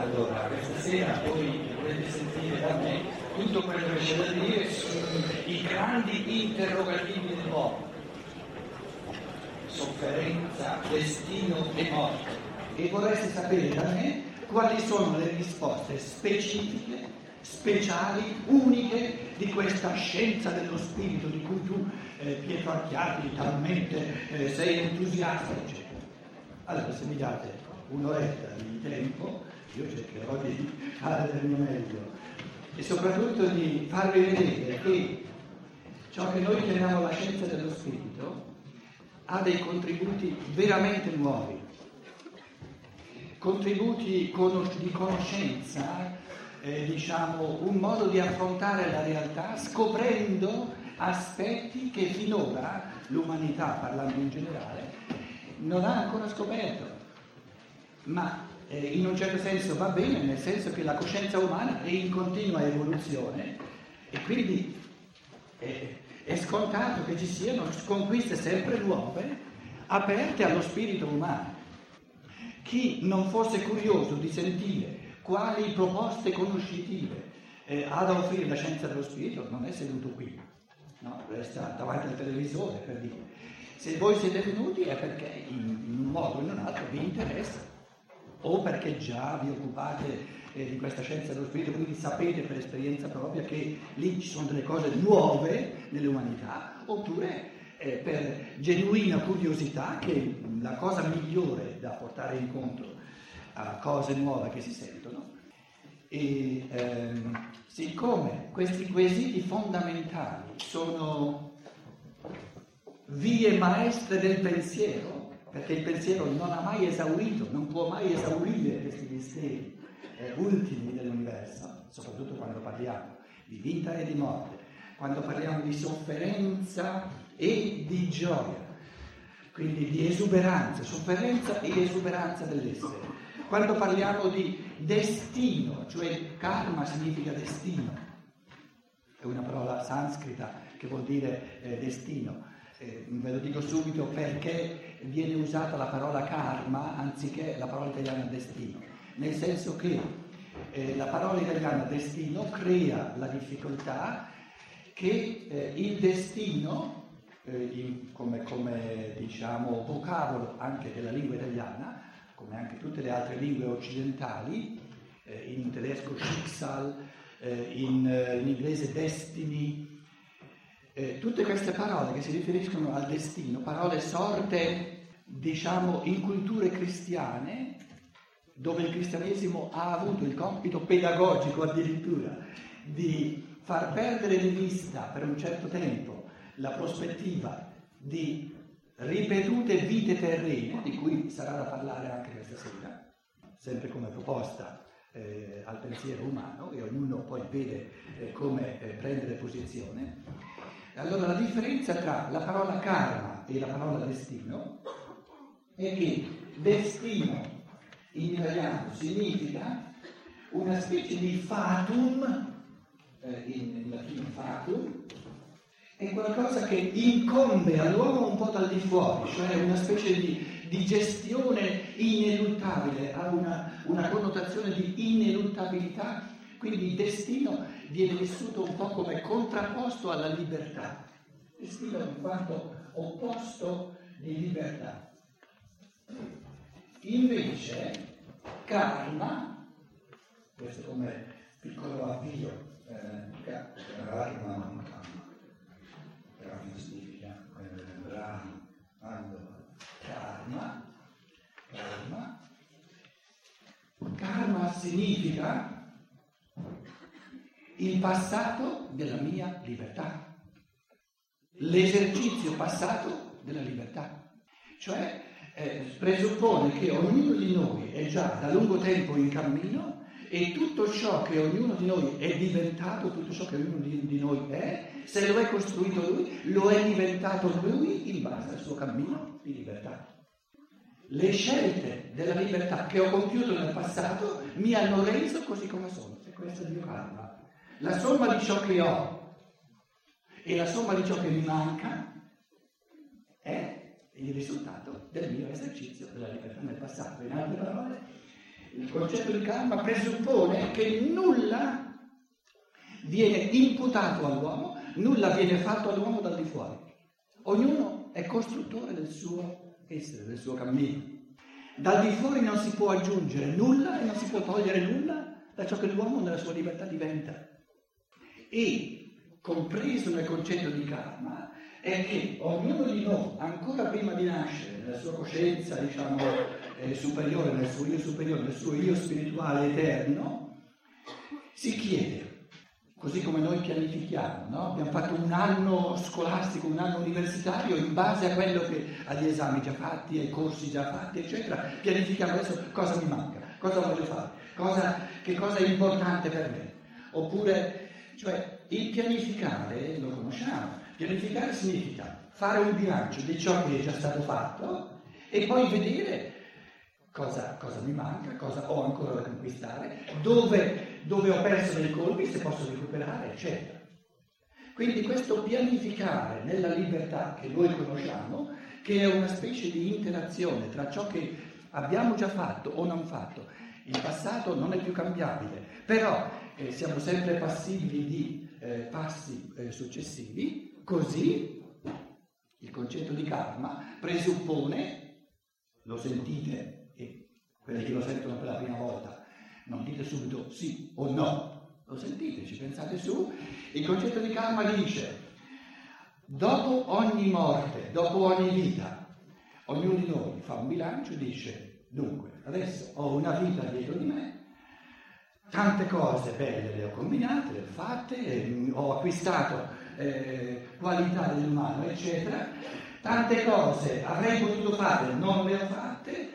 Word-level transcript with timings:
Allora, 0.00 0.48
questa 0.48 0.80
sera 0.80 1.20
voi 1.26 1.60
potete 1.74 2.10
sentire 2.10 2.58
da 2.58 2.74
me 2.76 3.02
tutto 3.36 3.60
quello 3.60 3.86
che 3.92 3.98
c'è 3.98 4.16
da 4.16 4.32
dire 4.32 4.72
sui 4.72 5.62
grandi 5.62 6.46
interrogativi 6.46 7.34
dell'uomo. 7.34 7.86
Sofferenza, 9.66 10.78
destino 10.88 11.70
e 11.74 11.90
morte. 11.90 12.30
E 12.76 12.88
vorreste 12.88 13.30
sapere 13.30 13.68
da 13.68 13.82
me 13.82 14.22
quali 14.46 14.80
sono 14.80 15.18
le 15.18 15.34
risposte 15.36 15.98
specifiche, 15.98 17.06
speciali, 17.42 18.42
uniche 18.46 19.34
di 19.36 19.52
questa 19.52 19.94
scienza 19.96 20.48
dello 20.48 20.78
spirito 20.78 21.26
di 21.26 21.42
cui 21.42 21.62
tu, 21.66 21.86
eh, 22.20 22.40
Pietro 22.46 22.70
Archiati, 22.70 23.34
talmente 23.34 24.28
eh, 24.30 24.48
sei 24.54 24.78
entusiasta, 24.78 25.52
eccetera. 25.62 26.00
Allora, 26.64 26.90
se 26.90 27.04
mi 27.04 27.16
date 27.16 27.52
un'oretta 27.90 28.54
di 28.62 28.80
tempo, 28.80 29.48
io 29.74 29.88
cercherò 29.88 30.36
di 30.38 30.70
fare 30.98 31.32
del 31.32 31.44
mio 31.44 31.58
meglio 31.58 32.10
e 32.74 32.82
soprattutto 32.82 33.46
di 33.46 33.86
farvi 33.88 34.20
vedere 34.20 34.80
che 34.80 35.24
ciò 36.10 36.32
che 36.32 36.40
noi 36.40 36.62
chiamiamo 36.62 37.02
la 37.02 37.12
scienza 37.12 37.46
dello 37.46 37.70
spirito 37.70 38.48
ha 39.26 39.40
dei 39.42 39.60
contributi 39.60 40.36
veramente 40.54 41.14
nuovi, 41.14 41.60
contributi 43.38 44.32
di 44.78 44.90
conoscenza, 44.90 46.18
eh, 46.62 46.84
diciamo, 46.84 47.58
un 47.62 47.76
modo 47.76 48.08
di 48.08 48.18
affrontare 48.18 48.90
la 48.90 49.02
realtà 49.02 49.56
scoprendo 49.56 50.74
aspetti 50.96 51.90
che 51.90 52.06
finora 52.06 52.90
l'umanità, 53.06 53.78
parlando 53.80 54.18
in 54.18 54.30
generale, 54.30 54.92
non 55.58 55.84
ha 55.84 56.02
ancora 56.02 56.28
scoperto. 56.28 56.98
Ma 58.04 58.48
eh, 58.72 58.78
in 58.78 59.04
un 59.04 59.16
certo 59.16 59.38
senso 59.38 59.76
va 59.76 59.88
bene, 59.88 60.22
nel 60.22 60.38
senso 60.38 60.70
che 60.70 60.84
la 60.84 60.94
coscienza 60.94 61.38
umana 61.38 61.82
è 61.82 61.88
in 61.88 62.08
continua 62.08 62.64
evoluzione 62.64 63.56
e 64.10 64.22
quindi 64.22 64.76
eh, 65.58 65.98
è 66.22 66.36
scontato 66.36 67.04
che 67.04 67.18
ci 67.18 67.26
siano 67.26 67.64
conquiste 67.84 68.36
sempre 68.36 68.78
nuove 68.78 69.48
aperte 69.86 70.44
allo 70.44 70.62
spirito 70.62 71.06
umano. 71.06 71.58
Chi 72.62 73.00
non 73.02 73.28
fosse 73.30 73.60
curioso 73.62 74.14
di 74.14 74.30
sentire 74.30 74.98
quali 75.22 75.72
proposte 75.72 76.30
conoscitive 76.30 77.28
eh, 77.64 77.86
ha 77.88 78.04
da 78.04 78.18
offrire 78.18 78.46
la 78.46 78.54
scienza 78.54 78.86
dello 78.86 79.02
spirito 79.02 79.48
non 79.50 79.64
è 79.64 79.72
seduto 79.72 80.10
qui, 80.10 80.40
no? 81.00 81.24
resta 81.28 81.74
davanti 81.76 82.06
al 82.06 82.16
televisore 82.16 82.78
per 82.86 83.00
dire. 83.00 83.38
Se 83.78 83.96
voi 83.96 84.16
siete 84.16 84.40
venuti 84.42 84.82
è 84.82 84.96
perché 84.96 85.46
in 85.48 85.96
un 85.98 86.04
modo 86.04 86.38
o 86.38 86.40
in 86.42 86.50
un 86.50 86.58
altro 86.58 86.84
vi 86.92 86.98
interessa 86.98 87.69
o 88.42 88.62
perché 88.62 88.96
già 88.98 89.38
vi 89.42 89.50
occupate 89.50 90.38
eh, 90.52 90.70
di 90.70 90.76
questa 90.76 91.02
scienza 91.02 91.32
dello 91.32 91.46
spirito, 91.46 91.72
quindi 91.72 91.94
sapete 91.94 92.42
per 92.42 92.58
esperienza 92.58 93.08
propria 93.08 93.42
che 93.42 93.78
lì 93.94 94.20
ci 94.20 94.28
sono 94.28 94.46
delle 94.46 94.62
cose 94.62 94.90
nuove 94.94 95.88
nell'umanità, 95.90 96.82
oppure 96.86 97.50
eh, 97.78 97.92
per 97.92 98.56
genuina 98.58 99.18
curiosità 99.18 99.98
che 100.00 100.34
la 100.60 100.74
cosa 100.74 101.02
migliore 101.02 101.78
da 101.80 101.90
portare 101.90 102.36
incontro 102.36 102.86
a 103.54 103.78
cose 103.78 104.14
nuove 104.14 104.50
che 104.50 104.60
si 104.60 104.72
sentono. 104.72 105.38
E 106.08 106.66
ehm, 106.68 107.50
siccome 107.66 108.48
questi 108.50 108.88
quesiti 108.88 109.40
fondamentali 109.42 110.42
sono 110.56 111.58
vie 113.06 113.56
maestre 113.56 114.18
del 114.18 114.40
pensiero, 114.40 115.19
perché 115.50 115.72
il 115.74 115.82
pensiero 115.82 116.24
non 116.30 116.50
ha 116.52 116.60
mai 116.60 116.86
esaurito, 116.86 117.48
non 117.50 117.66
può 117.66 117.88
mai 117.88 118.12
esaurire 118.12 118.82
questi 118.82 119.06
misteri 119.10 119.78
eh, 120.18 120.32
ultimi 120.36 120.92
dell'universo, 120.94 121.86
soprattutto 121.88 122.34
quando 122.34 122.60
parliamo 122.60 123.16
di 123.46 123.56
vita 123.56 123.94
e 123.94 124.04
di 124.04 124.14
morte, 124.14 124.58
quando 124.96 125.20
parliamo 125.20 125.62
di 125.62 125.72
sofferenza 125.72 127.08
e 127.36 127.84
di 127.88 128.08
gioia, 128.08 128.68
quindi 129.52 129.90
di 129.90 130.06
esuberanza, 130.06 130.82
sofferenza 130.84 131.60
e 131.60 131.82
esuberanza 131.82 132.44
dell'essere. 132.44 133.18
Quando 133.48 133.74
parliamo 133.74 134.28
di 134.28 134.62
destino, 134.78 135.86
cioè 135.88 136.36
karma 136.36 136.84
significa 136.84 137.32
destino, 137.32 137.92
è 139.18 139.24
una 139.24 139.42
parola 139.42 139.82
sanscrita 139.82 140.60
che 140.78 140.86
vuol 140.86 141.02
dire 141.02 141.60
eh, 141.62 141.78
destino, 141.78 142.44
eh, 142.80 143.04
ve 143.08 143.30
lo 143.32 143.38
dico 143.38 143.60
subito 143.60 144.04
perché 144.06 144.96
viene 145.02 145.34
usata 145.34 145.76
la 145.76 145.86
parola 145.86 146.24
karma 146.24 146.96
anziché 146.96 147.56
la 147.58 147.66
parola 147.66 147.90
italiana 147.90 148.24
destino, 148.24 148.80
nel 149.16 149.34
senso 149.34 149.76
che 149.76 150.00
eh, 150.72 150.96
la 150.96 151.06
parola 151.06 151.40
italiana 151.40 151.84
destino 151.84 152.48
crea 152.48 153.14
la 153.18 153.26
difficoltà 153.26 154.30
che 154.94 155.46
eh, 155.48 155.72
il 155.76 155.98
destino, 155.98 157.18
eh, 157.44 157.68
in, 157.72 158.12
come, 158.12 158.42
come 158.44 159.14
diciamo 159.18 159.84
vocabolo 159.84 160.54
anche 160.58 160.90
della 160.94 161.10
lingua 161.10 161.36
italiana, 161.36 162.00
come 162.34 162.56
anche 162.56 162.78
tutte 162.78 163.02
le 163.02 163.10
altre 163.10 163.36
lingue 163.36 163.66
occidentali, 163.66 164.80
eh, 165.24 165.52
in 165.54 165.70
tedesco 165.70 166.16
Schicksal, 166.16 167.08
in, 167.42 168.04
in 168.42 168.48
inglese 168.48 168.92
destiny, 168.92 169.89
eh, 171.00 171.18
tutte 171.18 171.44
queste 171.44 171.72
parole 171.72 172.12
che 172.12 172.20
si 172.20 172.30
riferiscono 172.30 172.92
al 172.92 173.06
destino, 173.06 173.60
parole 173.60 174.00
sorte, 174.00 175.08
diciamo, 175.24 176.02
in 176.04 176.20
culture 176.20 176.68
cristiane, 176.68 177.76
dove 178.52 178.82
il 178.82 178.90
cristianesimo 178.90 179.70
ha 179.72 179.98
avuto 179.98 180.24
il 180.24 180.34
compito 180.34 180.80
pedagogico 180.80 181.62
addirittura 181.62 182.36
di 182.84 183.56
far 183.62 183.94
perdere 183.94 184.36
di 184.38 184.48
vista 184.48 185.02
per 185.04 185.24
un 185.24 185.38
certo 185.38 185.68
tempo 185.68 186.28
la 186.56 186.72
prospettiva 186.72 187.72
di 187.96 188.54
ripetute 188.96 189.76
vite 189.76 190.18
terrene, 190.18 190.82
di 190.82 190.96
cui 190.96 191.30
sarà 191.30 191.52
da 191.52 191.64
parlare 191.64 192.10
anche 192.10 192.32
questa 192.32 192.56
sera, 192.56 193.10
sempre 193.56 193.88
come 193.88 194.08
proposta 194.08 194.84
eh, 195.12 195.62
al 195.64 195.78
pensiero 195.78 196.24
umano, 196.24 196.70
e 196.72 196.82
ognuno 196.82 197.22
poi 197.22 197.40
vede 197.50 197.90
eh, 198.18 198.32
come 198.32 198.80
eh, 198.82 198.88
prendere 198.96 199.34
posizione. 199.34 200.22
Allora 200.94 201.28
la 201.28 201.34
differenza 201.34 201.94
tra 201.94 202.28
la 202.30 202.40
parola 202.40 202.78
karma 202.78 203.44
e 203.46 203.58
la 203.58 203.66
parola 203.66 204.04
destino 204.04 204.80
è 205.76 205.96
che 205.96 206.28
destino 206.56 207.40
in 208.12 208.34
italiano 208.34 208.92
significa 208.94 209.92
una 210.50 210.80
specie 210.80 211.16
di 211.16 211.36
fatum, 211.36 212.52
eh, 213.22 213.42
in, 213.46 213.82
in 213.84 213.90
latino 213.90 214.26
fatum, 214.34 215.04
è 215.96 216.10
qualcosa 216.10 216.66
che 216.66 216.74
incombe 216.74 217.78
all'uomo 217.78 218.28
un 218.28 218.36
po' 218.36 218.50
dal 218.50 218.68
di 218.68 218.80
fuori, 218.80 219.30
cioè 219.32 219.54
una 219.62 219.76
specie 219.76 220.14
di, 220.14 220.66
di 220.68 220.84
gestione 220.86 221.94
ineluttabile, 221.96 223.12
ha 223.12 223.28
una, 223.28 223.82
una 223.84 224.08
connotazione 224.08 224.74
di 224.74 224.94
ineluttabilità 224.96 226.29
quindi 226.60 226.88
il 226.88 226.94
destino 226.94 227.66
viene 227.88 228.18
vissuto 228.18 228.64
un 228.64 228.76
po' 228.76 228.88
come 228.88 229.22
contrapposto 229.22 230.10
alla 230.10 230.28
libertà. 230.34 231.06
Destino 231.58 232.00
in 232.00 232.20
quanto 232.20 232.76
opposto 232.92 233.96
di 234.18 234.38
libertà. 234.40 235.10
Invece, 237.00 238.18
karma, 238.66 239.66
questo 240.54 240.82
come 240.82 241.32
piccolo 241.60 242.04
avvio, 242.04 242.50
eh, 242.88 243.42
karma, 243.42 244.84
karma 246.38 246.76
significa 246.76 247.42
eh, 247.58 247.82
brani, 248.06 248.68
karma, 249.00 250.82
karma, 251.72 252.48
karma 254.16 254.72
significa 254.74 255.79
il 257.80 257.98
passato 257.98 258.88
della 258.90 259.16
mia 259.16 259.60
libertà, 259.64 260.36
l'esercizio 261.52 262.52
passato 262.52 263.38
della 263.42 263.62
libertà. 263.62 264.30
Cioè 264.78 265.22
eh, 265.54 265.94
presuppone 265.98 266.78
che 266.78 266.90
ognuno 266.90 267.34
di 267.34 267.54
noi 267.54 267.90
è 267.92 268.06
già 268.06 268.38
da 268.40 268.52
lungo 268.52 268.78
tempo 268.78 269.16
in 269.16 269.30
cammino 269.30 270.04
e 270.28 270.52
tutto 270.52 270.90
ciò 270.90 271.22
che 271.22 271.38
ognuno 271.38 271.74
di 271.74 271.86
noi 271.86 272.16
è 272.18 272.36
diventato, 272.36 273.10
tutto 273.10 273.32
ciò 273.32 273.46
che 273.46 273.56
ognuno 273.56 273.78
di, 273.78 274.06
di 274.06 274.18
noi 274.18 274.50
è, 274.50 274.90
se 275.04 275.26
lo 275.26 275.40
è 275.40 275.48
costruito 275.48 276.06
lui, 276.06 276.52
lo 276.52 276.68
è 276.68 276.84
diventato 276.84 277.50
lui 277.62 278.14
in 278.14 278.22
base 278.22 278.50
al 278.50 278.60
suo 278.60 278.74
cammino 278.74 279.40
di 279.42 279.54
libertà. 279.54 280.06
Le 281.12 281.32
scelte 281.32 282.12
della 282.14 282.34
libertà 282.34 282.86
che 282.86 283.00
ho 283.00 283.10
compiuto 283.10 283.58
nel 283.58 283.72
passato 283.72 284.42
mi 284.56 284.74
hanno 284.74 285.02
reso 285.02 285.42
così 285.42 285.66
come 285.66 285.90
sono, 285.90 286.18
e 286.24 286.30
questo 286.30 286.62
è 286.62 286.66
il 286.66 286.74
mio 286.74 286.84
karma. 286.84 287.39
La 287.82 287.98
somma 287.98 288.34
di 288.34 288.44
ciò 288.44 288.60
che 288.60 288.78
ho 288.82 289.36
e 290.44 290.54
la 290.54 290.66
somma 290.66 290.92
di 290.92 291.02
ciò 291.02 291.18
che 291.18 291.30
mi 291.30 291.42
manca 291.42 292.12
è 293.40 294.08
il 294.12 294.34
risultato 294.34 295.08
del 295.10 295.32
mio 295.32 295.48
esercizio 295.48 296.08
della 296.12 296.28
libertà 296.28 296.60
nel 296.60 296.76
passato. 296.76 297.22
In 297.22 297.32
altre 297.32 297.56
parole, 297.56 298.02
il 298.74 298.90
concetto 298.90 299.32
di 299.32 299.42
karma 299.42 299.78
presuppone 299.78 300.72
che 300.72 301.00
nulla 301.10 301.96
viene 303.04 303.38
imputato 303.38 304.26
all'uomo, 304.26 304.78
nulla 304.96 305.30
viene 305.30 305.56
fatto 305.56 305.88
all'uomo 305.90 306.20
dal 306.20 306.36
di 306.36 306.44
fuori. 306.44 306.76
Ognuno 307.44 308.10
è 308.12 308.26
costruttore 308.26 308.92
del 308.92 309.08
suo 309.08 309.78
essere, 309.86 310.24
del 310.24 310.36
suo 310.36 310.52
cammino. 310.52 311.02
Dal 311.76 312.02
di 312.02 312.10
fuori 312.10 312.42
non 312.42 312.58
si 312.58 312.72
può 312.72 312.90
aggiungere 312.90 313.46
nulla 313.46 314.02
e 314.02 314.04
non 314.04 314.16
si 314.16 314.26
può 314.26 314.42
togliere 314.42 314.80
nulla 314.80 315.34
da 315.54 315.64
ciò 315.64 315.78
che 315.78 315.86
l'uomo 315.86 316.20
nella 316.20 316.36
sua 316.36 316.52
libertà 316.52 316.84
diventa. 316.84 317.49
E, 318.52 319.14
compreso 319.40 320.10
nel 320.10 320.26
concetto 320.26 320.70
di 320.70 320.84
karma, 320.84 321.50
è 321.80 322.04
che 322.04 322.38
ognuno 322.40 322.82
di 322.82 323.04
noi, 323.04 323.36
ancora 323.38 323.84
prima 323.84 324.12
di 324.14 324.24
nascere, 324.24 324.78
nella 324.78 324.98
sua 324.98 325.14
coscienza, 325.14 325.76
diciamo, 325.76 326.18
eh, 326.80 326.94
superiore, 326.94 327.52
nel 327.52 327.70
suo 327.70 327.86
io 327.86 327.98
superiore, 327.98 328.42
nel 328.42 328.52
suo 328.52 328.74
io 328.74 328.94
spirituale 328.96 329.70
eterno, 329.70 330.62
si 331.54 331.76
chiede 331.76 332.48
così 332.98 333.22
come 333.22 333.38
noi 333.38 333.58
pianifichiamo, 333.60 334.50
no? 334.50 334.72
abbiamo 334.72 334.90
fatto 334.90 335.14
un 335.14 335.32
anno 335.32 335.96
scolastico, 335.96 336.66
un 336.66 336.78
anno 336.78 336.98
universitario 336.98 337.76
in 337.76 337.94
base 337.94 338.30
a 338.30 338.34
quello 338.34 338.60
che, 338.60 338.96
agli 339.06 339.28
esami 339.28 339.62
già 339.62 339.72
fatti, 339.72 340.18
ai 340.18 340.28
corsi 340.28 340.70
già 340.70 340.90
fatti, 340.92 341.20
eccetera, 341.20 341.56
pianifichiamo 341.80 342.32
adesso 342.32 342.62
cosa 342.72 342.96
mi 342.96 343.08
manca, 343.08 343.40
cosa 343.58 343.80
voglio 343.80 344.04
fare, 344.04 344.30
cosa, 344.54 345.06
che 345.22 345.34
cosa 345.34 345.56
è 345.56 345.66
importante 345.66 346.28
per 346.28 346.50
me. 346.50 346.74
Oppure, 347.12 347.89
cioè, 348.20 348.58
il 348.68 348.90
pianificare 348.90 349.96
lo 349.98 350.10
conosciamo, 350.10 350.78
pianificare 350.96 351.54
significa 351.54 352.28
fare 352.32 352.58
un 352.58 352.76
bilancio 352.76 353.22
di 353.22 353.38
ciò 353.38 353.64
che 353.64 353.78
è 353.78 353.82
già 353.82 353.92
stato 353.92 354.20
fatto 354.20 355.00
e 355.30 355.46
poi 355.46 355.66
vedere 355.70 356.32
cosa, 357.12 357.56
cosa 357.58 357.80
mi 357.80 357.92
manca, 357.92 358.36
cosa 358.36 358.70
ho 358.70 358.84
ancora 358.84 359.12
da 359.12 359.22
conquistare, 359.22 360.00
dove, 360.20 360.98
dove 361.04 361.30
ho 361.30 361.40
perso 361.40 361.78
dei 361.78 361.90
colpi, 361.92 362.26
se 362.26 362.40
posso 362.40 362.68
recuperare, 362.68 363.32
eccetera. 363.32 363.80
Quindi 364.74 365.00
questo 365.00 365.42
pianificare 365.42 366.42
nella 366.44 366.74
libertà 366.74 367.38
che 367.40 367.48
noi 367.48 367.74
conosciamo, 367.74 368.50
che 368.82 369.00
è 369.00 369.06
una 369.06 369.28
specie 369.28 369.70
di 369.70 369.96
interazione 369.96 370.68
tra 370.68 370.90
ciò 370.90 371.06
che 371.06 371.38
abbiamo 371.70 372.16
già 372.16 372.28
fatto 372.28 372.68
o 372.68 372.84
non 372.84 373.06
fatto, 373.06 373.46
il 373.84 373.98
passato 373.98 374.54
non 374.54 374.74
è 374.74 374.76
più 374.76 374.92
cambiabile, 374.92 375.64
però 375.86 376.28
eh, 376.60 376.72
siamo 376.72 376.98
sempre 376.98 377.38
passibili 377.38 378.04
di 378.04 378.48
eh, 378.60 378.88
passi 378.90 379.52
eh, 379.56 379.70
successivi, 379.70 380.80
così 380.84 381.62
il 382.58 382.70
concetto 382.70 383.12
di 383.12 383.22
karma 383.22 383.96
presuppone, 384.00 385.28
lo 385.84 385.96
sentite 385.96 386.80
quelli 387.70 387.84
che 387.84 387.92
lo 387.92 388.02
sentono 388.02 388.36
per 388.36 388.46
la 388.46 388.54
prima 388.54 388.76
volta, 388.78 389.24
non 389.66 389.84
dite 389.84 390.02
subito 390.02 390.50
sì 390.50 390.92
o 390.96 391.10
no, 391.10 391.82
lo 391.84 391.96
sentite, 391.96 392.44
ci 392.44 392.56
pensate 392.56 392.98
su, 392.98 393.32
il 393.72 393.86
concetto 393.86 394.18
di 394.18 394.32
karma 394.32 394.64
dice, 394.72 395.28
dopo 396.24 396.92
ogni 396.92 397.30
morte, 397.30 397.90
dopo 397.92 398.34
ogni 398.34 398.50
vita, 398.50 399.16
ognuno 399.66 399.94
di 399.94 400.06
noi 400.08 400.40
fa 400.40 400.54
un 400.54 400.68
bilancio 400.68 401.12
e 401.12 401.18
dice, 401.18 401.86
dunque, 401.90 402.40
adesso 402.44 402.90
ho 402.94 403.14
una 403.14 403.38
vita 403.38 403.62
dietro 403.64 403.94
di 403.94 404.04
me, 404.04 404.39
tante 405.50 405.86
cose 405.88 406.30
belle 406.36 406.76
le 406.76 406.84
ho 406.84 406.90
combinate, 406.90 407.52
le 407.52 407.58
ho 407.58 407.72
fatte, 407.72 408.70
ho 408.72 408.96
acquistato 408.96 409.68
eh, 409.96 410.68
qualità 410.78 411.26
dell'umano, 411.26 411.86
eccetera, 411.88 412.48
tante 413.02 413.44
cose 413.44 414.04
avrei 414.04 414.40
potuto 414.40 414.76
fare, 414.76 415.12
non 415.14 415.44
le 415.44 415.54
ho 415.54 415.66
fatte, 415.66 416.30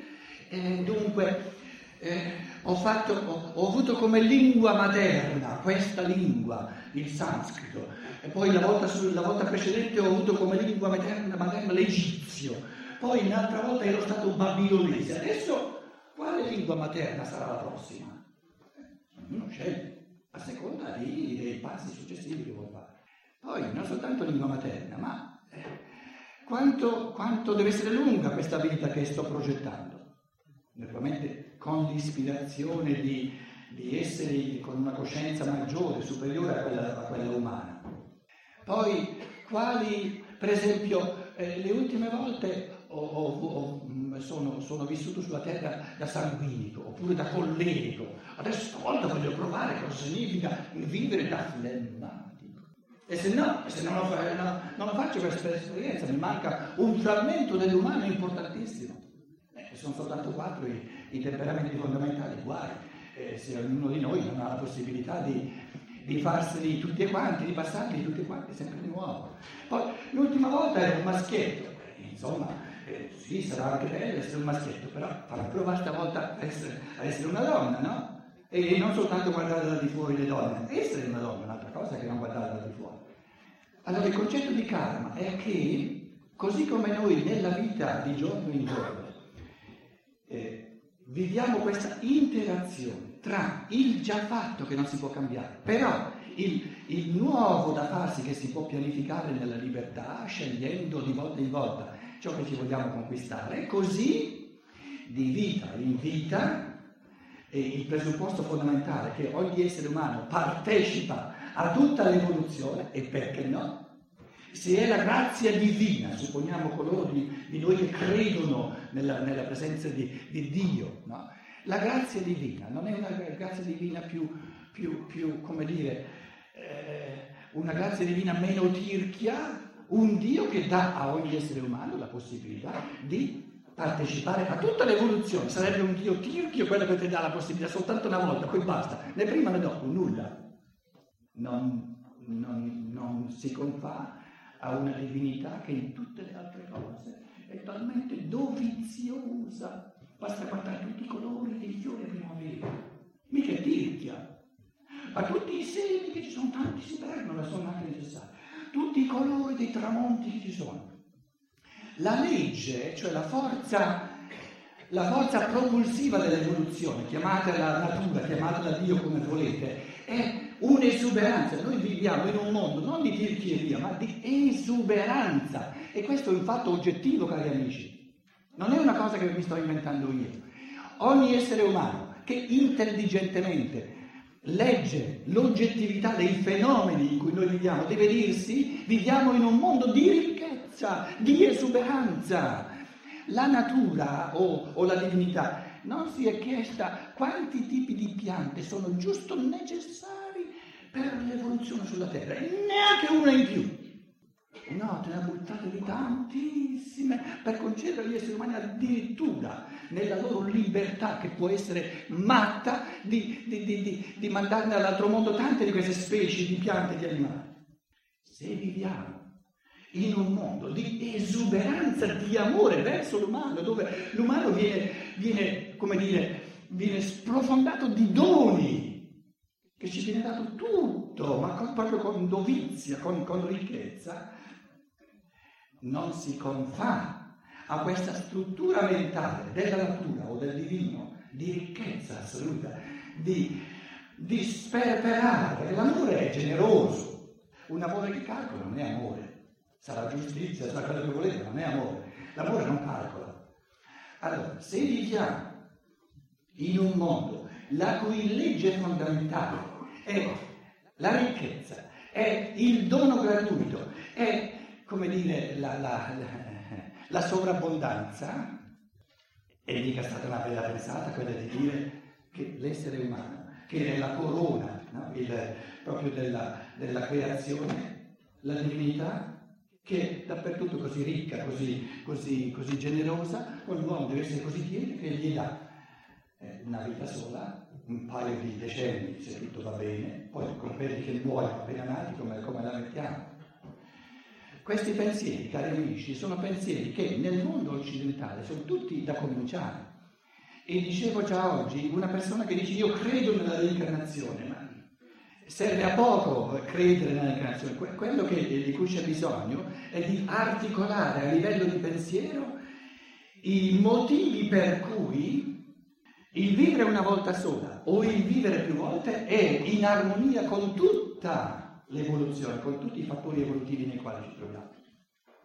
eh, 0.49 0.83
dunque, 0.83 1.53
eh, 1.99 2.33
ho, 2.63 2.75
fatto, 2.75 3.13
ho, 3.13 3.51
ho, 3.53 3.67
avuto 3.69 3.95
come 3.95 4.19
lingua 4.19 4.73
materna 4.73 5.59
questa 5.63 6.01
lingua, 6.01 6.69
il 6.91 7.07
sanscrito, 7.07 7.87
e 8.21 8.27
poi 8.27 8.51
la 8.51 8.59
volta, 8.59 8.91
la 9.13 9.21
volta 9.21 9.45
precedente 9.45 9.99
ho 9.99 10.05
avuto 10.05 10.33
come 10.33 10.61
lingua 10.61 10.89
materna, 10.89 11.35
materna 11.37 11.71
l'egizio, 11.71 12.61
poi 12.99 13.25
un'altra 13.25 13.61
volta 13.61 13.85
ero 13.85 14.01
stato 14.01 14.29
babilonese. 14.29 15.19
Adesso 15.19 15.81
quale 16.15 16.49
lingua 16.49 16.75
materna 16.75 17.23
sarà 17.23 17.47
la 17.47 17.55
prossima? 17.55 18.14
Ognuno 19.27 19.49
sceglie, 19.49 20.05
a 20.31 20.39
seconda 20.39 20.91
dei, 20.97 21.37
dei 21.37 21.59
passi 21.59 21.93
successivi 21.93 22.43
che 22.43 22.51
vuole 22.51 22.69
fare. 22.71 23.03
Poi 23.39 23.73
non 23.73 23.85
soltanto 23.85 24.23
lingua 24.23 24.47
materna, 24.47 24.97
ma 24.97 25.47
eh, 25.51 25.63
quanto, 26.45 27.11
quanto 27.11 27.53
deve 27.53 27.69
essere 27.69 27.91
lunga 27.91 28.31
questa 28.31 28.57
vita 28.57 28.87
che 28.87 29.05
sto 29.05 29.23
progettando? 29.23 29.95
naturalmente 30.75 31.55
con 31.57 31.85
l'ispirazione 31.85 32.93
di, 33.01 33.31
di, 33.69 33.99
essere 33.99 34.59
con 34.59 34.77
una 34.77 34.91
coscienza 34.91 35.45
maggiore, 35.45 36.01
superiore 36.01 36.59
a 36.59 36.63
quella, 36.63 36.97
a 36.97 37.01
quella 37.03 37.29
umana. 37.29 37.81
Poi, 38.63 39.17
quali, 39.47 40.23
per 40.37 40.49
esempio, 40.49 41.33
eh, 41.35 41.61
le 41.61 41.71
ultime 41.71 42.09
volte 42.09 42.85
ho, 42.87 42.99
ho, 42.99 43.39
ho, 43.39 43.84
sono, 44.19 44.59
sono, 44.59 44.85
vissuto 44.85 45.21
sulla 45.21 45.39
terra 45.39 45.83
da 45.97 46.05
sanguinico 46.05 46.87
oppure 46.87 47.13
da 47.15 47.25
collerico, 47.25 48.05
adesso 48.35 48.65
stavolta 48.67 49.07
voglio 49.07 49.31
provare 49.31 49.81
cosa 49.81 50.03
significa 50.03 50.65
vivere 50.73 51.27
da 51.27 51.37
flemmatico. 51.37 52.61
E 53.07 53.15
se 53.15 53.33
no, 53.33 53.61
se 53.67 53.83
non 53.83 53.95
lo, 53.95 54.03
no, 54.07 54.61
non 54.77 54.87
lo 54.87 54.93
faccio 54.93 55.19
questa 55.19 55.53
esperienza, 55.53 56.05
mi 56.05 56.17
manca 56.17 56.71
un 56.77 56.97
frammento 56.99 57.55
dell'umano 57.55 58.05
importantissimo 58.05 59.03
sono 59.75 59.93
soltanto 59.93 60.31
quattro 60.31 60.65
i, 60.65 60.89
i 61.11 61.19
temperamenti 61.19 61.75
fondamentali, 61.77 62.41
guai, 62.41 62.69
eh, 63.15 63.37
se 63.37 63.57
ognuno 63.57 63.89
di 63.89 63.99
noi 63.99 64.25
non 64.25 64.39
ha 64.39 64.49
la 64.49 64.55
possibilità 64.55 65.19
di, 65.19 65.53
di 66.05 66.19
farseli 66.19 66.79
tutti 66.79 67.05
quanti, 67.05 67.45
di 67.45 67.51
passarli 67.51 68.03
tutti 68.03 68.25
quanti 68.25 68.53
sempre 68.53 68.81
di 68.81 68.87
nuovo. 68.87 69.35
Poi 69.67 69.83
l'ultima 70.11 70.49
volta 70.49 70.79
era 70.79 70.97
un 70.97 71.03
maschietto, 71.03 71.69
insomma, 71.97 72.47
eh, 72.85 73.09
sì, 73.17 73.41
sarà 73.41 73.73
anche 73.73 73.87
bello 73.87 74.19
essere 74.19 74.37
un 74.37 74.43
maschietto, 74.43 74.87
però 74.87 75.07
farà 75.27 75.43
provare 75.43 75.77
stavolta 75.77 76.37
a 76.37 76.45
essere, 76.45 76.81
a 76.99 77.03
essere 77.03 77.27
una 77.27 77.41
donna, 77.41 77.79
no? 77.79 78.23
E 78.49 78.77
non 78.77 78.93
soltanto 78.93 79.31
guardare 79.31 79.67
da 79.67 79.75
di 79.75 79.87
fuori 79.87 80.15
le 80.17 80.25
donne, 80.25 80.67
essere 80.69 81.07
una 81.07 81.19
donna 81.19 81.41
è 81.41 81.43
un'altra 81.45 81.69
cosa 81.71 81.97
che 81.97 82.05
non 82.05 82.19
guardare 82.19 82.59
da 82.59 82.65
di 82.65 82.73
fuori. 82.73 82.97
Allora 83.83 84.05
il 84.05 84.13
concetto 84.13 84.51
di 84.51 84.65
karma 84.65 85.13
è 85.15 85.35
che, 85.37 86.17
così 86.35 86.65
come 86.67 86.93
noi 86.93 87.23
nella 87.23 87.49
vita 87.49 87.99
di 87.99 88.15
giorno 88.15 88.51
in 88.51 88.65
giorno 88.65 89.05
eh, 90.27 90.81
viviamo 91.05 91.57
questa 91.57 91.97
interazione 92.01 93.19
tra 93.21 93.65
il 93.69 94.01
già 94.01 94.25
fatto 94.25 94.65
che 94.65 94.75
non 94.75 94.85
si 94.85 94.97
può 94.97 95.09
cambiare, 95.09 95.59
però 95.63 96.11
il, 96.35 96.75
il, 96.87 97.15
nuovo 97.15 97.71
da 97.71 97.87
farsi 97.87 98.21
che 98.21 98.33
si 98.33 98.49
può 98.49 98.65
pianificare 98.65 99.31
nella 99.31 99.55
libertà, 99.55 100.23
scegliendo 100.25 101.01
di 101.01 101.13
volta 101.13 101.39
in 101.39 101.49
volta 101.49 101.94
ciò 102.19 102.35
che 102.35 102.45
ci 102.45 102.55
vogliamo 102.55 102.91
conquistare, 102.91 103.67
così 103.67 104.59
di 105.07 105.31
vita 105.31 105.73
in 105.77 105.97
vita 105.99 106.73
il 107.49 107.85
presupposto 107.85 108.43
fondamentale 108.43 109.13
che 109.15 109.29
ogni 109.33 109.63
essere 109.63 109.87
umano 109.87 110.25
partecipa 110.27 111.53
a 111.53 111.71
tutta 111.71 112.09
l'evoluzione 112.09 112.91
e 112.91 113.01
perché 113.03 113.45
no? 113.45 113.85
se 114.51 114.77
è 114.77 114.87
la 114.87 114.97
grazia 114.97 115.57
divina, 115.57 116.15
supponiamo 116.15 116.69
coloro 116.69 117.03
di, 117.05 117.45
di 117.49 117.59
noi 117.59 117.75
che 117.77 117.89
credono 117.89 118.75
nella, 118.91 119.19
nella 119.19 119.43
presenza 119.43 119.87
di, 119.89 120.19
di 120.29 120.49
Dio, 120.49 121.01
no? 121.05 121.29
la 121.63 121.77
grazia 121.77 122.21
divina 122.21 122.67
non 122.69 122.87
è 122.87 122.93
una 122.93 123.09
grazia 123.09 123.63
divina 123.63 124.01
più, 124.01 124.29
più, 124.71 125.05
più 125.05 125.41
come 125.41 125.65
dire, 125.65 126.05
eh, 126.53 127.33
una 127.51 127.73
grazia 127.73 128.05
divina 128.05 128.33
meno 128.33 128.69
tirchia, 128.71 129.71
un 129.87 130.17
Dio 130.17 130.47
che 130.49 130.67
dà 130.67 130.95
a 130.95 131.13
ogni 131.13 131.35
essere 131.35 131.59
umano 131.59 131.97
la 131.97 132.07
possibilità 132.07 132.71
di 133.05 133.53
partecipare 133.73 134.47
a 134.47 134.57
tutta 134.57 134.85
l'evoluzione. 134.85 135.49
Sarebbe 135.49 135.81
un 135.81 135.93
Dio 135.93 136.19
tirchio 136.19 136.65
quello 136.65 136.85
che 136.85 136.97
ti 136.97 137.07
dà 137.07 137.21
la 137.21 137.31
possibilità 137.31 137.69
soltanto 137.69 138.07
una 138.07 138.19
volta, 138.19 138.47
poi 138.47 138.63
basta, 138.63 138.99
né 139.13 139.25
prima 139.25 139.51
né 139.51 139.59
dopo, 139.59 139.85
nulla. 139.85 140.43
Non, 141.33 141.95
non, 142.25 142.89
non 142.91 143.29
si 143.29 143.51
confà 143.51 144.17
a 144.59 144.77
una 144.77 144.93
divinità 144.93 145.59
che 145.61 145.71
in 145.71 145.93
tutte 145.93 146.23
le 146.23 146.33
altre 146.33 146.67
cose 146.69 147.23
è 147.47 147.61
talmente 147.63 148.27
doviziosa. 148.27 149.93
Basta 150.17 150.45
guardare 150.45 150.85
tutti 150.85 151.03
i 151.03 151.07
colori 151.07 151.57
dei 151.59 151.73
fiori 151.73 152.03
a 152.03 152.07
primavera, 152.07 152.67
mica 153.27 153.61
tirchia. 153.61 154.33
A 155.13 155.23
tutti 155.23 155.59
i 155.59 155.63
semi 155.63 156.11
che 156.11 156.23
ci 156.23 156.31
sono, 156.31 156.49
tanti 156.49 156.81
si 156.81 156.97
perdono 156.97 157.43
sono 157.43 157.69
anche 157.69 157.89
necessari. 157.89 158.34
Tutti 158.75 159.03
i 159.03 159.07
colori 159.07 159.55
dei 159.55 159.71
tramonti 159.71 160.29
che 160.31 160.49
ci 160.49 160.51
sono. 160.51 160.83
La 161.99 162.19
legge, 162.19 162.93
cioè 162.93 163.09
la 163.11 163.21
forza, 163.21 164.09
la 164.89 165.11
forza 165.13 165.45
propulsiva 165.45 166.17
dell'evoluzione, 166.17 167.07
chiamatela 167.07 167.77
natura, 167.77 168.25
chiamatela 168.25 168.77
Dio 168.79 169.01
come 169.01 169.19
volete, 169.19 170.03
è 170.03 170.49
un'esuberanza. 170.59 171.61
Noi 171.61 171.77
viviamo 171.77 172.27
in 172.27 172.35
un 172.35 172.51
mondo 172.51 172.85
non 172.85 173.01
di 173.01 173.15
tirchieria, 173.15 173.77
ma 173.77 173.93
di 173.93 174.19
esuberanza. 174.21 175.71
E 175.93 176.03
questo 176.03 176.31
è 176.31 176.33
un 176.33 176.43
fatto 176.43 176.71
oggettivo, 176.71 177.27
cari 177.27 177.47
amici. 177.47 178.13
Non 178.55 178.73
è 178.73 178.77
una 178.77 178.95
cosa 178.95 179.17
che 179.17 179.31
mi 179.31 179.41
sto 179.41 179.55
inventando 179.55 180.11
io. 180.11 180.31
Ogni 180.97 181.33
essere 181.33 181.61
umano 181.61 182.15
che 182.25 182.33
intelligentemente 182.33 184.04
legge 184.45 185.21
l'oggettività 185.25 186.13
dei 186.13 186.33
fenomeni 186.35 187.13
in 187.13 187.19
cui 187.19 187.33
noi 187.33 187.47
viviamo, 187.47 187.85
deve 187.85 188.07
dirsi 188.07 188.83
viviamo 188.85 189.33
in 189.33 189.43
un 189.43 189.57
mondo 189.57 189.91
di 189.91 190.09
ricchezza, 190.09 191.07
di 191.17 191.45
esuberanza. 191.45 192.73
La 193.29 193.47
natura 193.47 194.31
o, 194.35 194.71
o 194.73 194.83
la 194.83 194.95
divinità 194.95 195.63
non 195.83 196.09
si 196.09 196.27
è 196.27 196.37
chiesta 196.39 197.11
quanti 197.15 197.65
tipi 197.65 197.95
di 197.95 198.13
piante 198.15 198.61
sono 198.61 198.95
giusto 198.97 199.35
necessari 199.39 200.53
per 200.91 201.17
l'evoluzione 201.27 201.85
sulla 201.85 202.07
Terra, 202.07 202.39
neanche 202.39 203.11
una 203.11 203.31
in 203.31 203.45
più. 203.47 203.84
No, 204.69 204.99
te 205.03 205.09
ne 205.09 205.15
ha 205.15 205.19
buttate 205.19 205.69
di 205.69 205.81
tantissime 205.83 207.39
per 207.43 207.57
concedere 207.57 208.07
agli 208.07 208.15
esseri 208.15 208.33
umani 208.33 208.55
addirittura 208.55 209.67
nella 209.89 210.19
loro 210.19 210.41
libertà, 210.41 211.17
che 211.17 211.29
può 211.29 211.49
essere 211.49 212.05
matta, 212.07 212.85
di, 213.03 213.43
di, 213.47 213.63
di, 213.63 214.13
di 214.17 214.29
mandarne 214.29 214.73
all'altro 214.73 215.07
mondo 215.07 215.35
tante 215.35 215.65
di 215.65 215.71
queste 215.71 215.93
specie 215.93 216.45
di 216.45 216.55
piante 216.55 216.95
e 216.95 216.97
di 216.97 217.05
animali. 217.05 217.53
Se 218.23 218.47
viviamo 218.47 219.23
in 219.91 220.13
un 220.15 220.33
mondo 220.33 220.71
di 220.71 221.13
esuberanza 221.15 222.05
di 222.05 222.35
amore 222.35 222.81
verso 222.81 223.19
l'umano, 223.19 223.61
dove 223.61 224.09
l'umano 224.11 224.51
viene, 224.51 224.91
viene, 225.17 225.75
come 225.77 225.95
dire, 225.97 226.41
viene 226.69 227.01
sprofondato 227.01 227.87
di 227.87 228.11
doni, 228.11 228.84
che 229.85 229.91
ci 229.91 230.03
viene 230.03 230.23
dato 230.23 230.55
tutto, 230.55 231.39
ma 231.39 231.49
con, 231.49 231.73
proprio 231.73 231.99
con 231.99 232.27
dovizia, 232.27 232.97
con, 232.97 233.23
con 233.23 233.45
ricchezza, 233.45 234.31
non 235.81 236.11
si 236.11 236.37
confà 236.37 237.37
a 237.67 237.79
questa 237.79 238.13
struttura 238.15 238.89
mentale 238.89 239.51
della 239.51 239.87
natura 239.87 240.25
o 240.25 240.37
del 240.37 240.55
divino 240.55 241.17
di 241.29 241.51
ricchezza 241.51 242.19
assoluta, 242.19 242.75
di, 243.17 243.61
di 244.15 244.43
sperperare. 244.43 245.71
L'amore 245.71 246.31
è 246.31 246.35
generoso, 246.35 247.43
un 247.67 247.83
amore 247.83 248.09
che 248.09 248.23
calcola 248.23 248.63
non 248.63 248.79
è 248.79 248.91
amore, 248.91 249.49
sarà 249.77 250.07
giustizia, 250.07 250.67
sarà 250.67 250.87
quello 250.87 251.01
che 251.01 251.13
volete, 251.13 251.43
ma 251.43 251.49
non 251.49 251.59
è 251.59 251.63
amore. 251.63 252.13
L'amore 252.33 252.65
non 252.65 252.83
calcola. 252.83 253.47
Allora, 254.21 254.59
se 254.59 254.79
viviamo 254.79 255.53
in 256.53 256.79
un 256.79 256.91
mondo 256.93 257.47
la 257.69 257.99
cui 257.99 258.35
legge 258.35 258.71
fondamentale 258.77 259.73
è 260.05 260.29
la 260.97 261.17
ricchezza, 261.17 261.89
è 262.11 262.53
il 262.55 262.87
dono 262.87 263.19
gratuito, 263.21 263.91
è 264.13 264.53
come 264.85 265.09
dire, 265.09 265.57
la, 265.57 265.77
la, 265.79 266.15
la, 266.17 266.25
la 267.09 267.21
sovrabbondanza, 267.21 268.59
è 269.63 269.81
mica 269.81 270.03
stata 270.03 270.27
una 270.27 270.37
bella 270.37 270.61
pensata 270.61 271.11
quella 271.11 271.31
di 271.31 271.47
dire 271.47 272.01
che 272.31 272.55
l'essere 272.59 272.97
umano, 272.97 273.49
che 273.67 273.95
è 273.95 273.97
la 273.97 274.11
corona 274.11 274.79
no? 274.91 275.11
Il, 275.13 275.55
proprio 275.83 276.11
della, 276.11 276.61
della, 276.77 277.07
creazione, 277.07 278.17
la 278.41 278.61
divinità, 278.61 279.33
che 279.83 280.23
è 280.23 280.25
dappertutto 280.25 280.77
così 280.77 281.03
ricca, 281.03 281.43
così, 281.43 282.01
così, 282.03 282.51
così 282.51 282.77
generosa, 282.77 283.61
l'uomo 283.65 284.07
deve 284.07 284.21
essere 284.21 284.41
così 284.41 284.61
pieno 284.61 284.99
che 284.99 285.09
gli 285.09 285.33
dà 285.33 285.67
eh, 286.39 286.61
una 286.65 286.83
vita 286.87 287.05
sola, 287.05 287.64
un 287.87 288.05
paio 288.05 288.39
di 288.39 288.57
decenni 288.57 289.21
se 289.21 289.39
tutto 289.39 289.61
va 289.61 289.77
bene, 289.77 290.27
poi 290.31 290.47
quelli 290.57 291.03
che 291.03 291.21
muoiono 291.23 291.61
appena 291.61 291.83
nati 291.83 292.15
come, 292.17 292.39
come 292.41 292.63
la 292.63 292.77
mettiamo. 292.77 293.33
Questi 294.63 294.91
pensieri, 294.91 295.49
cari 295.49 295.75
amici, 295.75 296.15
sono 296.15 296.39
pensieri 296.39 296.91
che 296.91 297.17
nel 297.17 297.43
mondo 297.43 297.73
occidentale 297.73 298.43
sono 298.43 298.63
tutti 298.63 299.03
da 299.03 299.13
cominciare. 299.13 299.93
E 300.65 300.81
dicevo 300.81 301.23
già 301.23 301.59
oggi, 301.59 301.91
una 301.93 302.07
persona 302.07 302.45
che 302.45 302.55
dice 302.55 302.71
io 302.71 302.91
credo 302.93 303.35
nella 303.35 303.59
reincarnazione, 303.59 304.47
ma 304.47 304.67
serve 305.45 305.83
a 305.83 305.93
poco 305.93 306.59
credere 306.65 307.11
nella 307.11 307.33
reincarnazione. 307.33 307.95
Quello 307.95 308.25
che, 308.25 308.63
di 308.63 308.71
cui 308.71 308.87
c'è 308.87 309.03
bisogno 309.03 309.65
è 309.91 310.03
di 310.03 310.23
articolare 310.25 311.29
a 311.29 311.31
livello 311.31 311.65
di 311.65 311.77
pensiero 311.77 312.57
i 313.41 313.77
motivi 313.79 314.47
per 314.47 314.79
cui 314.79 315.55
il 316.31 316.55
vivere 316.55 316.83
una 316.83 317.01
volta 317.01 317.33
sola 317.33 317.74
o 317.85 318.03
il 318.03 318.23
vivere 318.23 318.63
più 318.63 318.75
volte 318.75 319.25
è 319.25 319.61
in 319.63 319.85
armonia 319.85 320.43
con 320.45 320.73
tutta 320.73 321.83
l'evoluzione, 321.87 322.59
con 322.61 322.79
tutti 322.79 322.99
i 322.99 323.05
fattori 323.05 323.41
evolutivi 323.41 323.85
nei 323.85 323.97
quali 323.97 324.27
ci 324.29 324.35
troviamo. 324.35 324.69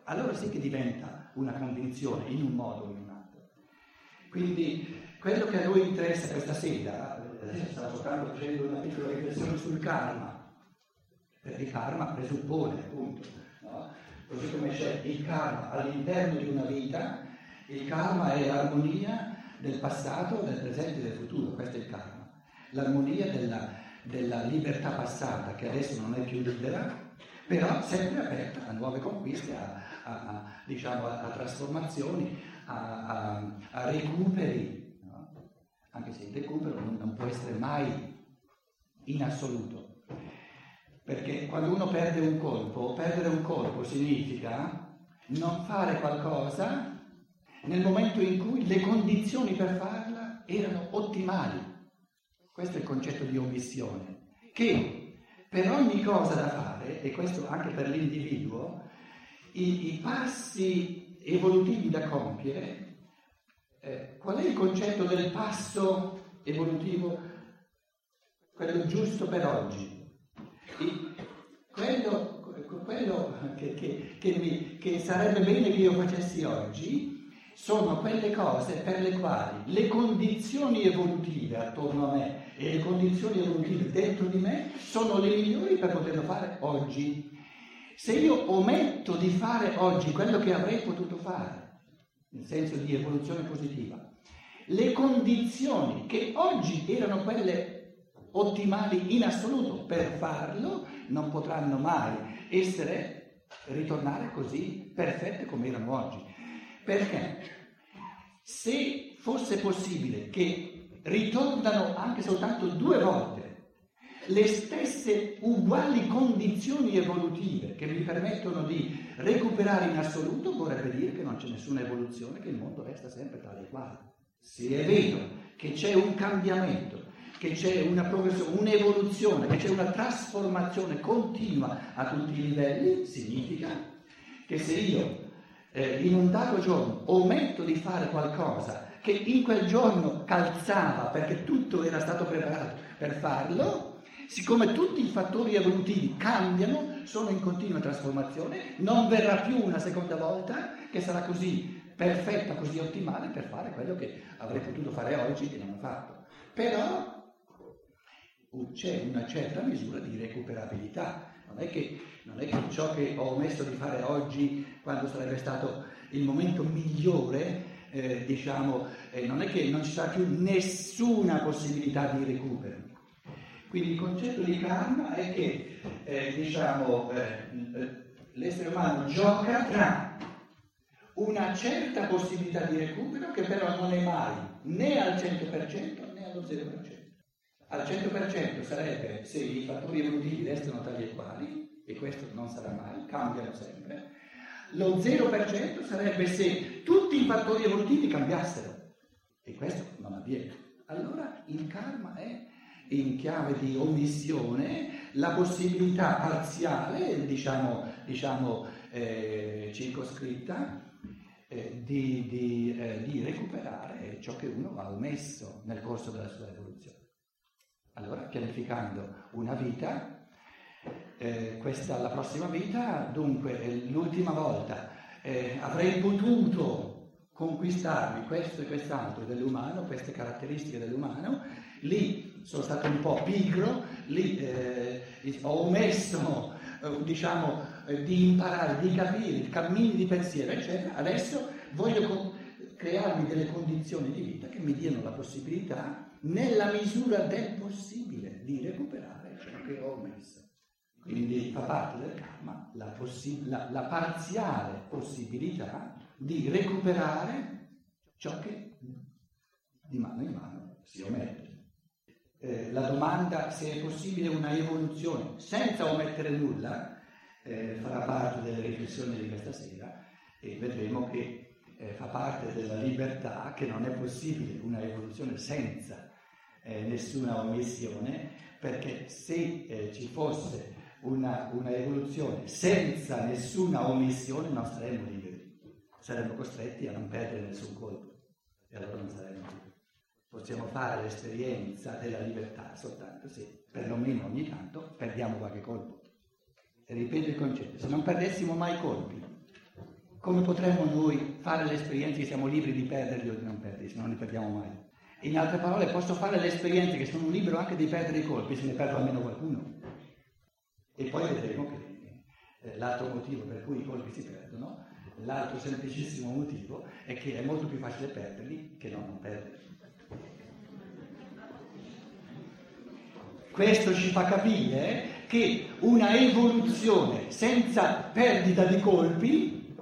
Allora 0.05 0.35
sì 0.35 0.49
che 0.49 0.59
diventa 0.59 1.31
una 1.35 1.53
convinzione 1.53 2.29
in 2.29 2.43
un 2.43 2.53
modo 2.53 2.85
o 2.85 2.91
in 2.91 3.03
un 3.03 3.09
altro. 3.11 3.49
Quindi 4.31 4.99
quello 5.21 5.45
che 5.47 5.63
a 5.63 5.67
noi 5.67 5.89
interessa 5.89 6.33
questa 6.33 6.55
sera, 6.55 7.17
adesso 7.43 7.63
eh, 7.63 7.73
stavo 7.73 7.95
soltanto 7.95 8.33
facendo 8.33 8.69
una 8.69 8.81
piccola 8.81 9.09
riflessione 9.09 9.57
sul 9.59 9.79
karma, 9.79 10.51
perché 11.41 11.63
il 11.63 11.71
karma 11.71 12.07
presuppone 12.07 12.81
appunto, 12.81 13.29
no? 13.63 13.93
così 14.29 14.51
come 14.51 14.71
c'è 14.71 15.03
il 15.05 15.25
karma 15.27 15.71
all'interno 15.71 16.39
di 16.41 16.49
una 16.49 16.65
vita, 16.65 17.27
il 17.67 17.87
karma 17.87 18.33
è 18.33 18.47
l'armonia 18.47 19.37
del 19.59 19.79
passato, 19.79 20.43
del 20.43 20.59
presente 20.59 21.01
e 21.01 21.03
del 21.03 21.19
futuro, 21.19 21.53
questo 21.53 21.77
è 21.77 21.81
il 21.81 21.89
karma, 21.89 22.20
l'armonia 22.71 23.31
della, 23.31 23.69
della 24.03 24.43
libertà 24.45 24.91
passata 24.91 25.55
che 25.55 25.69
adesso 25.69 26.01
non 26.01 26.15
è 26.15 26.25
più 26.25 26.41
libera, 26.41 27.09
però 27.47 27.83
sempre 27.83 28.25
aperta 28.25 28.69
a 28.69 28.73
nuove 28.73 29.01
conquiste, 29.01 29.57
a, 29.57 29.81
a, 30.05 30.13
a, 30.13 30.45
diciamo, 30.67 31.07
a 31.07 31.31
trasformazioni, 31.31 32.39
a, 32.67 33.43
recuperi, 33.73 35.01
no? 35.03 35.51
anche 35.91 36.13
se 36.13 36.25
il 36.25 36.35
recupero 36.35 36.79
non, 36.79 36.97
non 36.97 37.15
può 37.17 37.27
essere 37.27 37.59
mai 37.59 38.19
in 39.05 39.23
assoluto. 39.23 40.05
Perché 41.03 41.47
quando 41.47 41.75
uno 41.75 41.89
perde 41.89 42.21
un 42.21 42.39
colpo, 42.39 42.95
perdere 42.95 43.29
un 43.29 43.43
colpo 43.43 43.83
significa 43.83 44.89
non 45.27 45.65
fare 45.65 45.99
qualcosa 45.99 46.99
nel 47.65 47.83
momento 47.83 48.21
in 48.21 48.39
cui 48.39 48.67
le 48.67 48.81
condizioni 48.81 49.53
per 49.55 49.77
farla 49.77 50.45
erano 50.47 50.89
ottimali. 50.93 51.70
Questo 52.61 52.77
è 52.77 52.81
il 52.83 52.87
concetto 52.87 53.25
di 53.25 53.39
omissione, 53.39 54.35
che 54.53 55.23
per 55.49 55.71
ogni 55.73 56.03
cosa 56.03 56.35
da 56.35 56.49
fare, 56.51 57.01
e 57.01 57.11
questo 57.11 57.49
anche 57.49 57.71
per 57.71 57.89
l'individuo, 57.89 58.83
i, 59.53 59.95
i 59.95 59.99
passi 60.03 61.17
evolutivi 61.23 61.89
da 61.89 62.07
compiere, 62.07 62.99
eh, 63.81 64.19
qual 64.19 64.37
è 64.37 64.47
il 64.47 64.53
concetto 64.53 65.05
del 65.05 65.31
passo 65.31 66.41
evolutivo, 66.43 67.19
quello 68.53 68.87
giusto 68.87 69.27
per 69.27 69.47
oggi? 69.47 70.21
E 70.81 71.15
quello, 71.73 72.59
quello 72.85 73.55
che, 73.57 73.73
che, 73.73 74.17
che, 74.19 74.37
mi, 74.37 74.77
che 74.77 74.99
sarebbe 74.99 75.41
bene 75.41 75.71
che 75.71 75.79
io 75.79 75.93
facessi 75.95 76.45
oggi 76.45 77.27
sono 77.55 78.01
quelle 78.01 78.31
cose 78.33 78.75
per 78.75 79.01
le 79.01 79.19
quali 79.19 79.73
le 79.73 79.89
condizioni 79.89 80.83
evolutive 80.83 81.57
attorno 81.57 82.11
a 82.11 82.17
me 82.17 82.40
e 82.61 82.75
le 82.75 82.81
condizioni 82.81 83.39
evolutive 83.39 83.91
dentro 83.91 84.27
di 84.27 84.37
me 84.37 84.73
sono 84.77 85.19
le 85.19 85.35
migliori 85.35 85.77
per 85.77 85.93
poterlo 85.93 86.21
fare 86.21 86.59
oggi. 86.61 87.31
Se 87.97 88.13
io 88.13 88.53
ometto 88.53 89.17
di 89.17 89.31
fare 89.31 89.77
oggi 89.79 90.13
quello 90.13 90.39
che 90.41 90.53
avrei 90.53 90.81
potuto 90.81 91.17
fare, 91.17 91.81
nel 92.33 92.45
senso 92.45 92.77
di 92.77 92.95
evoluzione 92.95 93.49
positiva, 93.49 93.99
le 94.67 94.93
condizioni 94.93 96.05
che 96.05 96.33
oggi 96.37 96.85
erano 96.87 97.23
quelle 97.23 98.13
ottimali 98.33 99.17
in 99.17 99.25
assoluto 99.25 99.87
per 99.87 100.13
farlo 100.19 100.87
non 101.09 101.31
potranno 101.31 101.79
mai 101.79 102.47
essere 102.51 103.47
ritornare 103.69 104.33
così 104.33 104.93
perfette 104.95 105.47
come 105.47 105.69
erano 105.69 105.95
oggi. 105.95 106.23
Perché 106.85 107.39
se 108.43 109.17
fosse 109.19 109.57
possibile 109.57 110.29
che 110.29 110.80
ritornano 111.03 111.97
anche 111.97 112.23
soltanto 112.23 112.67
due 112.67 112.99
volte 112.99 113.51
le 114.27 114.47
stesse 114.47 115.39
uguali 115.41 116.07
condizioni 116.07 116.97
evolutive 116.97 117.75
che 117.75 117.87
mi 117.87 118.01
permettono 118.01 118.63
di 118.63 119.09
recuperare 119.17 119.91
in 119.91 119.99
assoluto, 119.99 120.55
vorrebbe 120.57 120.95
dire 120.95 121.13
che 121.13 121.23
non 121.23 121.37
c'è 121.37 121.49
nessuna 121.49 121.81
evoluzione, 121.81 122.41
che 122.41 122.51
il 122.51 122.57
mondo 122.57 122.83
resta 122.83 123.09
sempre 123.09 123.41
tale 123.41 123.63
e 123.63 123.69
quale. 123.69 123.99
Se 124.41 124.69
è 124.69 124.85
vero 124.87 125.19
che 125.57 125.73
c'è 125.73 125.95
un 125.95 126.15
cambiamento, 126.15 127.03
che 127.39 127.53
c'è 127.53 127.83
una 127.83 128.05
progressione, 128.05 128.61
un'evoluzione, 128.61 129.47
che 129.47 129.57
c'è 129.57 129.69
una 129.69 129.91
trasformazione 129.91 131.01
continua 131.01 131.95
a 131.95 132.11
tutti 132.11 132.39
i 132.39 132.49
livelli, 132.49 133.07
significa 133.07 133.69
che 134.47 134.59
se 134.59 134.75
io 134.75 135.29
eh, 135.73 136.03
in 136.03 136.15
un 136.15 136.31
dato 136.31 136.61
giorno 136.61 137.03
ometto 137.07 137.65
di 137.65 137.75
fare 137.75 138.09
qualcosa 138.11 138.90
che 139.01 139.13
in 139.13 139.43
quel 139.43 139.67
giorno 139.67 140.25
calzava 140.25 141.09
perché 141.09 141.45
tutto 141.45 141.83
era 141.83 142.01
stato 142.01 142.25
preparato 142.25 142.77
per 142.99 143.15
farlo, 143.15 144.03
siccome 144.27 144.73
tutti 144.73 145.05
i 145.05 145.09
fattori 145.11 145.55
evolutivi 145.55 146.17
cambiano, 146.17 147.01
sono 147.05 147.31
in 147.31 147.41
continua 147.41 147.81
trasformazione, 147.81 148.75
non 148.77 149.09
verrà 149.09 149.37
più 149.37 149.57
una 149.63 149.79
seconda 149.79 150.17
volta 150.17 150.75
che 150.91 151.01
sarà 151.01 151.23
così 151.23 151.83
perfetta, 151.97 152.55
così 152.55 152.79
ottimale 152.79 153.29
per 153.29 153.49
fare 153.49 153.71
quello 153.73 153.95
che 153.95 154.23
avrei 154.39 154.61
potuto 154.61 154.91
fare 154.91 155.17
oggi 155.17 155.53
e 155.53 155.59
non 155.59 155.75
ho 155.75 155.79
fatto. 155.81 156.25
però 156.55 157.19
c'è 158.75 159.05
una 159.09 159.27
certa 159.27 159.63
misura 159.63 159.99
di 160.01 160.17
recuperabilità. 160.17 161.29
Non 161.47 161.59
è, 161.59 161.69
che, 161.69 162.01
non 162.25 162.41
è 162.41 162.47
che 162.47 162.59
ciò 162.71 162.95
che 162.95 163.15
ho 163.17 163.35
omesso 163.35 163.63
di 163.65 163.75
fare 163.77 164.03
oggi, 164.03 164.79
quando 164.83 165.09
sarebbe 165.09 165.37
stato 165.37 165.85
il 166.11 166.23
momento 166.23 166.63
migliore, 166.63 167.70
eh, 167.91 168.25
diciamo, 168.25 168.87
eh, 169.11 169.27
non 169.27 169.43
è 169.43 169.47
che 169.47 169.65
non 169.65 169.85
ci 169.85 169.93
sarà 169.93 170.13
più 170.13 170.27
nessuna 170.29 171.39
possibilità 171.39 172.07
di 172.13 172.25
recupero. 172.25 172.77
Quindi 173.69 173.93
il 173.93 174.01
concetto 174.01 174.43
di 174.43 174.59
karma 174.59 175.15
è 175.15 175.33
che, 175.33 175.81
eh, 176.05 176.33
diciamo, 176.35 177.11
eh, 177.13 178.09
l'essere 178.33 178.69
umano 178.69 179.07
gioca 179.07 179.65
tra 179.65 180.19
una 181.15 181.55
certa 181.55 182.07
possibilità 182.07 182.65
di 182.65 182.79
recupero 182.79 183.31
che 183.33 183.43
però 183.43 183.77
non 183.77 183.93
è 183.93 184.03
mai 184.03 184.35
né 184.63 185.01
al 185.01 185.15
100% 185.15 186.13
né 186.15 186.31
allo 186.31 186.43
0%. 186.43 186.99
Al 187.69 187.87
100% 187.87 188.63
sarebbe 188.63 189.25
se 189.25 189.39
i 189.39 189.65
fattori 189.65 190.01
evolutivi 190.05 190.49
restano 190.49 190.83
tali 190.83 191.05
e 191.05 191.15
quali, 191.15 191.83
e 191.87 191.95
questo 191.95 192.27
non 192.33 192.49
sarà 192.49 192.71
mai, 192.71 193.07
cambiano 193.07 193.53
sempre. 193.53 194.10
Lo 194.73 194.97
0% 194.97 195.85
sarebbe 195.85 196.27
se 196.27 196.83
tutti 196.83 197.23
i 197.23 197.27
fattori 197.27 197.65
evolutivi 197.65 198.07
cambiassero, 198.07 198.95
e 199.43 199.55
questo 199.55 199.85
non 199.99 200.15
avviene. 200.15 200.55
Allora 200.87 201.43
il 201.47 201.67
karma 201.67 202.15
è 202.17 202.47
in 202.89 203.17
chiave 203.17 203.59
di 203.59 203.77
omissione 203.77 205.09
la 205.13 205.31
possibilità 205.31 206.15
parziale, 206.15 207.27
diciamo, 207.27 207.85
diciamo 208.05 208.67
eh, 208.91 209.71
circoscritta, 209.73 210.89
eh, 211.49 211.83
di, 211.85 212.29
di, 212.29 212.77
eh, 212.79 213.03
di 213.05 213.25
recuperare 213.25 214.19
ciò 214.21 214.37
che 214.37 214.47
uno 214.47 214.79
ha 214.79 214.91
omesso 214.91 215.63
nel 215.65 215.81
corso 215.81 216.11
della 216.11 216.29
sua 216.29 216.49
evoluzione. 216.49 216.99
Allora, 217.95 218.23
pianificando 218.23 219.29
una 219.33 219.55
vita, 219.55 220.20
eh, 221.19 221.59
questa 221.59 221.99
la 221.99 222.11
prossima 222.11 222.47
vita, 222.47 223.09
dunque 223.13 223.83
l'ultima 223.89 224.33
volta. 224.33 224.91
Eh, 225.23 225.59
avrei 225.61 226.01
potuto 226.01 227.01
conquistarmi 227.33 228.27
questo 228.27 228.63
e 228.63 228.67
quest'altro 228.67 229.25
dell'umano, 229.25 229.85
queste 229.85 230.13
caratteristiche 230.13 230.79
dell'umano, 230.79 231.43
lì 231.81 232.41
sono 232.43 232.63
stato 232.63 232.87
un 232.87 233.01
po' 233.01 233.23
pigro, 233.23 233.85
lì 234.07 234.39
eh, 234.39 235.03
ho 235.43 235.67
omesso 235.67 236.55
eh, 236.83 237.03
diciamo, 237.03 237.63
eh, 237.87 238.03
di 238.03 238.31
imparare, 238.31 238.81
di 238.81 238.95
capire 238.95 239.39
i 239.39 239.49
cammini 239.49 239.95
di 239.95 240.07
pensiero, 240.07 240.53
eccetera, 240.53 240.95
adesso 240.97 241.49
voglio 241.73 242.07
co- 242.09 242.35
crearmi 242.77 243.27
delle 243.29 243.53
condizioni 243.53 244.11
di 244.11 244.23
vita 244.23 244.49
che 244.49 244.59
mi 244.59 244.75
diano 244.75 245.03
la 245.03 245.13
possibilità, 245.13 246.11
nella 246.21 246.73
misura 246.73 247.19
del 247.21 247.55
possibile, 247.59 248.41
di 248.45 248.61
recuperare 248.63 249.39
ciò 249.39 249.51
che 249.67 249.81
ho 249.81 249.93
omesso. 249.93 250.40
Quindi 251.03 251.51
fa 251.53 251.61
parte 251.61 251.99
del 251.99 252.15
karma 252.15 252.71
la, 252.75 252.87
possi- 252.87 253.47
la, 253.49 253.71
la 253.71 253.83
parziale 253.83 254.83
possibilità 254.89 255.97
di 256.17 256.49
recuperare 256.49 257.69
ciò 258.17 258.39
che 258.41 258.77
di 259.91 259.99
mano 259.99 260.23
in 260.23 260.33
mano 260.33 260.77
si 260.85 261.03
omette. 261.03 261.49
Eh, 262.39 262.71
la 262.73 262.89
domanda 262.89 263.51
se 263.51 263.73
è 263.73 263.81
possibile 263.81 264.29
una 264.29 264.57
evoluzione 264.57 265.39
senza 265.41 265.93
omettere 265.93 266.31
nulla 266.31 266.99
eh, 267.43 267.79
farà 267.83 268.05
parte 268.05 268.43
delle 268.43 268.67
riflessioni 268.67 269.19
di 269.19 269.29
questa 269.29 269.53
sera 269.53 270.05
e 270.41 270.57
vedremo 270.59 271.09
che 271.11 271.57
eh, 271.77 271.93
fa 271.95 272.07
parte 272.07 272.53
della 272.53 272.81
libertà 272.81 273.53
che 273.55 273.67
non 273.67 273.85
è 273.85 273.91
possibile 273.91 274.61
una 274.63 274.81
evoluzione 274.81 275.37
senza 275.39 276.11
eh, 276.63 276.83
nessuna 276.83 277.41
omissione 277.41 278.31
perché 278.59 279.09
se 279.09 279.67
eh, 279.69 279.91
ci 279.93 280.07
fosse 280.07 280.75
una, 281.03 281.51
una 281.53 281.71
evoluzione 281.71 282.47
senza 282.47 283.25
nessuna 283.25 283.89
omissione 283.89 284.49
non 284.49 284.65
saremmo 284.65 285.09
liberi 285.09 285.41
saremmo 286.01 286.35
costretti 286.35 286.89
a 286.89 286.93
non 286.93 287.09
perdere 287.09 287.47
nessun 287.47 287.75
colpo 287.75 288.19
e 288.69 288.77
allora 288.77 288.97
non 288.97 289.09
saremmo 289.11 289.47
più. 289.47 289.59
Possiamo 290.29 290.67
fare 290.67 291.03
l'esperienza 291.03 291.93
della 291.97 292.21
libertà 292.21 292.75
soltanto 292.75 293.29
se 293.29 293.67
perlomeno 293.71 294.27
ogni 294.27 294.49
tanto 294.49 294.95
perdiamo 294.97 295.37
qualche 295.37 295.61
colpo. 295.61 296.01
E 296.87 296.95
ripeto 296.95 297.29
il 297.29 297.37
concetto, 297.37 297.79
se 297.79 297.89
non 297.89 298.03
perdessimo 298.03 298.55
mai 298.55 298.77
colpi, 298.81 299.23
come 300.19 300.43
potremmo 300.43 300.85
noi 300.85 301.37
fare 301.41 301.65
l'esperienza 301.65 302.19
che 302.19 302.27
siamo 302.27 302.47
liberi 302.47 302.73
di 302.73 302.83
perderli 302.83 303.29
o 303.29 303.35
di 303.35 303.45
non 303.45 303.59
perderli 303.59 303.89
se 303.89 303.97
non 303.97 304.09
li 304.11 304.17
perdiamo 304.17 304.49
mai? 304.49 304.89
In 305.21 305.39
altre 305.39 305.59
parole, 305.59 305.87
posso 305.87 306.15
fare 306.15 306.41
l'esperienza 306.41 306.97
che 306.97 307.07
sono 307.07 307.29
libero 307.29 307.59
anche 307.59 307.77
di 307.77 307.87
perdere 307.87 308.19
i 308.19 308.27
colpi 308.27 308.57
se 308.57 308.65
ne 308.65 308.73
perdo 308.73 308.97
almeno 308.97 309.21
qualcuno. 309.21 309.79
E 310.95 311.05
poi 311.05 311.33
vedremo 311.33 311.69
che 311.69 312.69
eh, 312.69 312.77
l'altro 312.79 313.09
motivo 313.09 313.43
per 313.45 313.65
cui 313.65 313.81
i 313.81 313.85
colpi 313.85 314.13
si 314.13 314.23
perdono 314.23 314.89
L'altro 315.25 315.59
semplicissimo 315.59 316.33
motivo 316.33 316.87
è 317.05 317.15
che 317.15 317.39
è 317.39 317.45
molto 317.45 317.67
più 317.67 317.79
facile 317.79 318.09
perderli 318.09 318.77
che 318.79 318.89
non 318.89 319.19
perderli. 319.21 319.59
Questo 323.51 323.95
ci 323.95 324.11
fa 324.11 324.25
capire 324.25 325.19
che 325.27 325.67
una 325.81 326.17
evoluzione 326.17 327.31
senza 327.31 328.11
perdita 328.13 328.65
di 328.65 328.81
colpi 328.81 329.77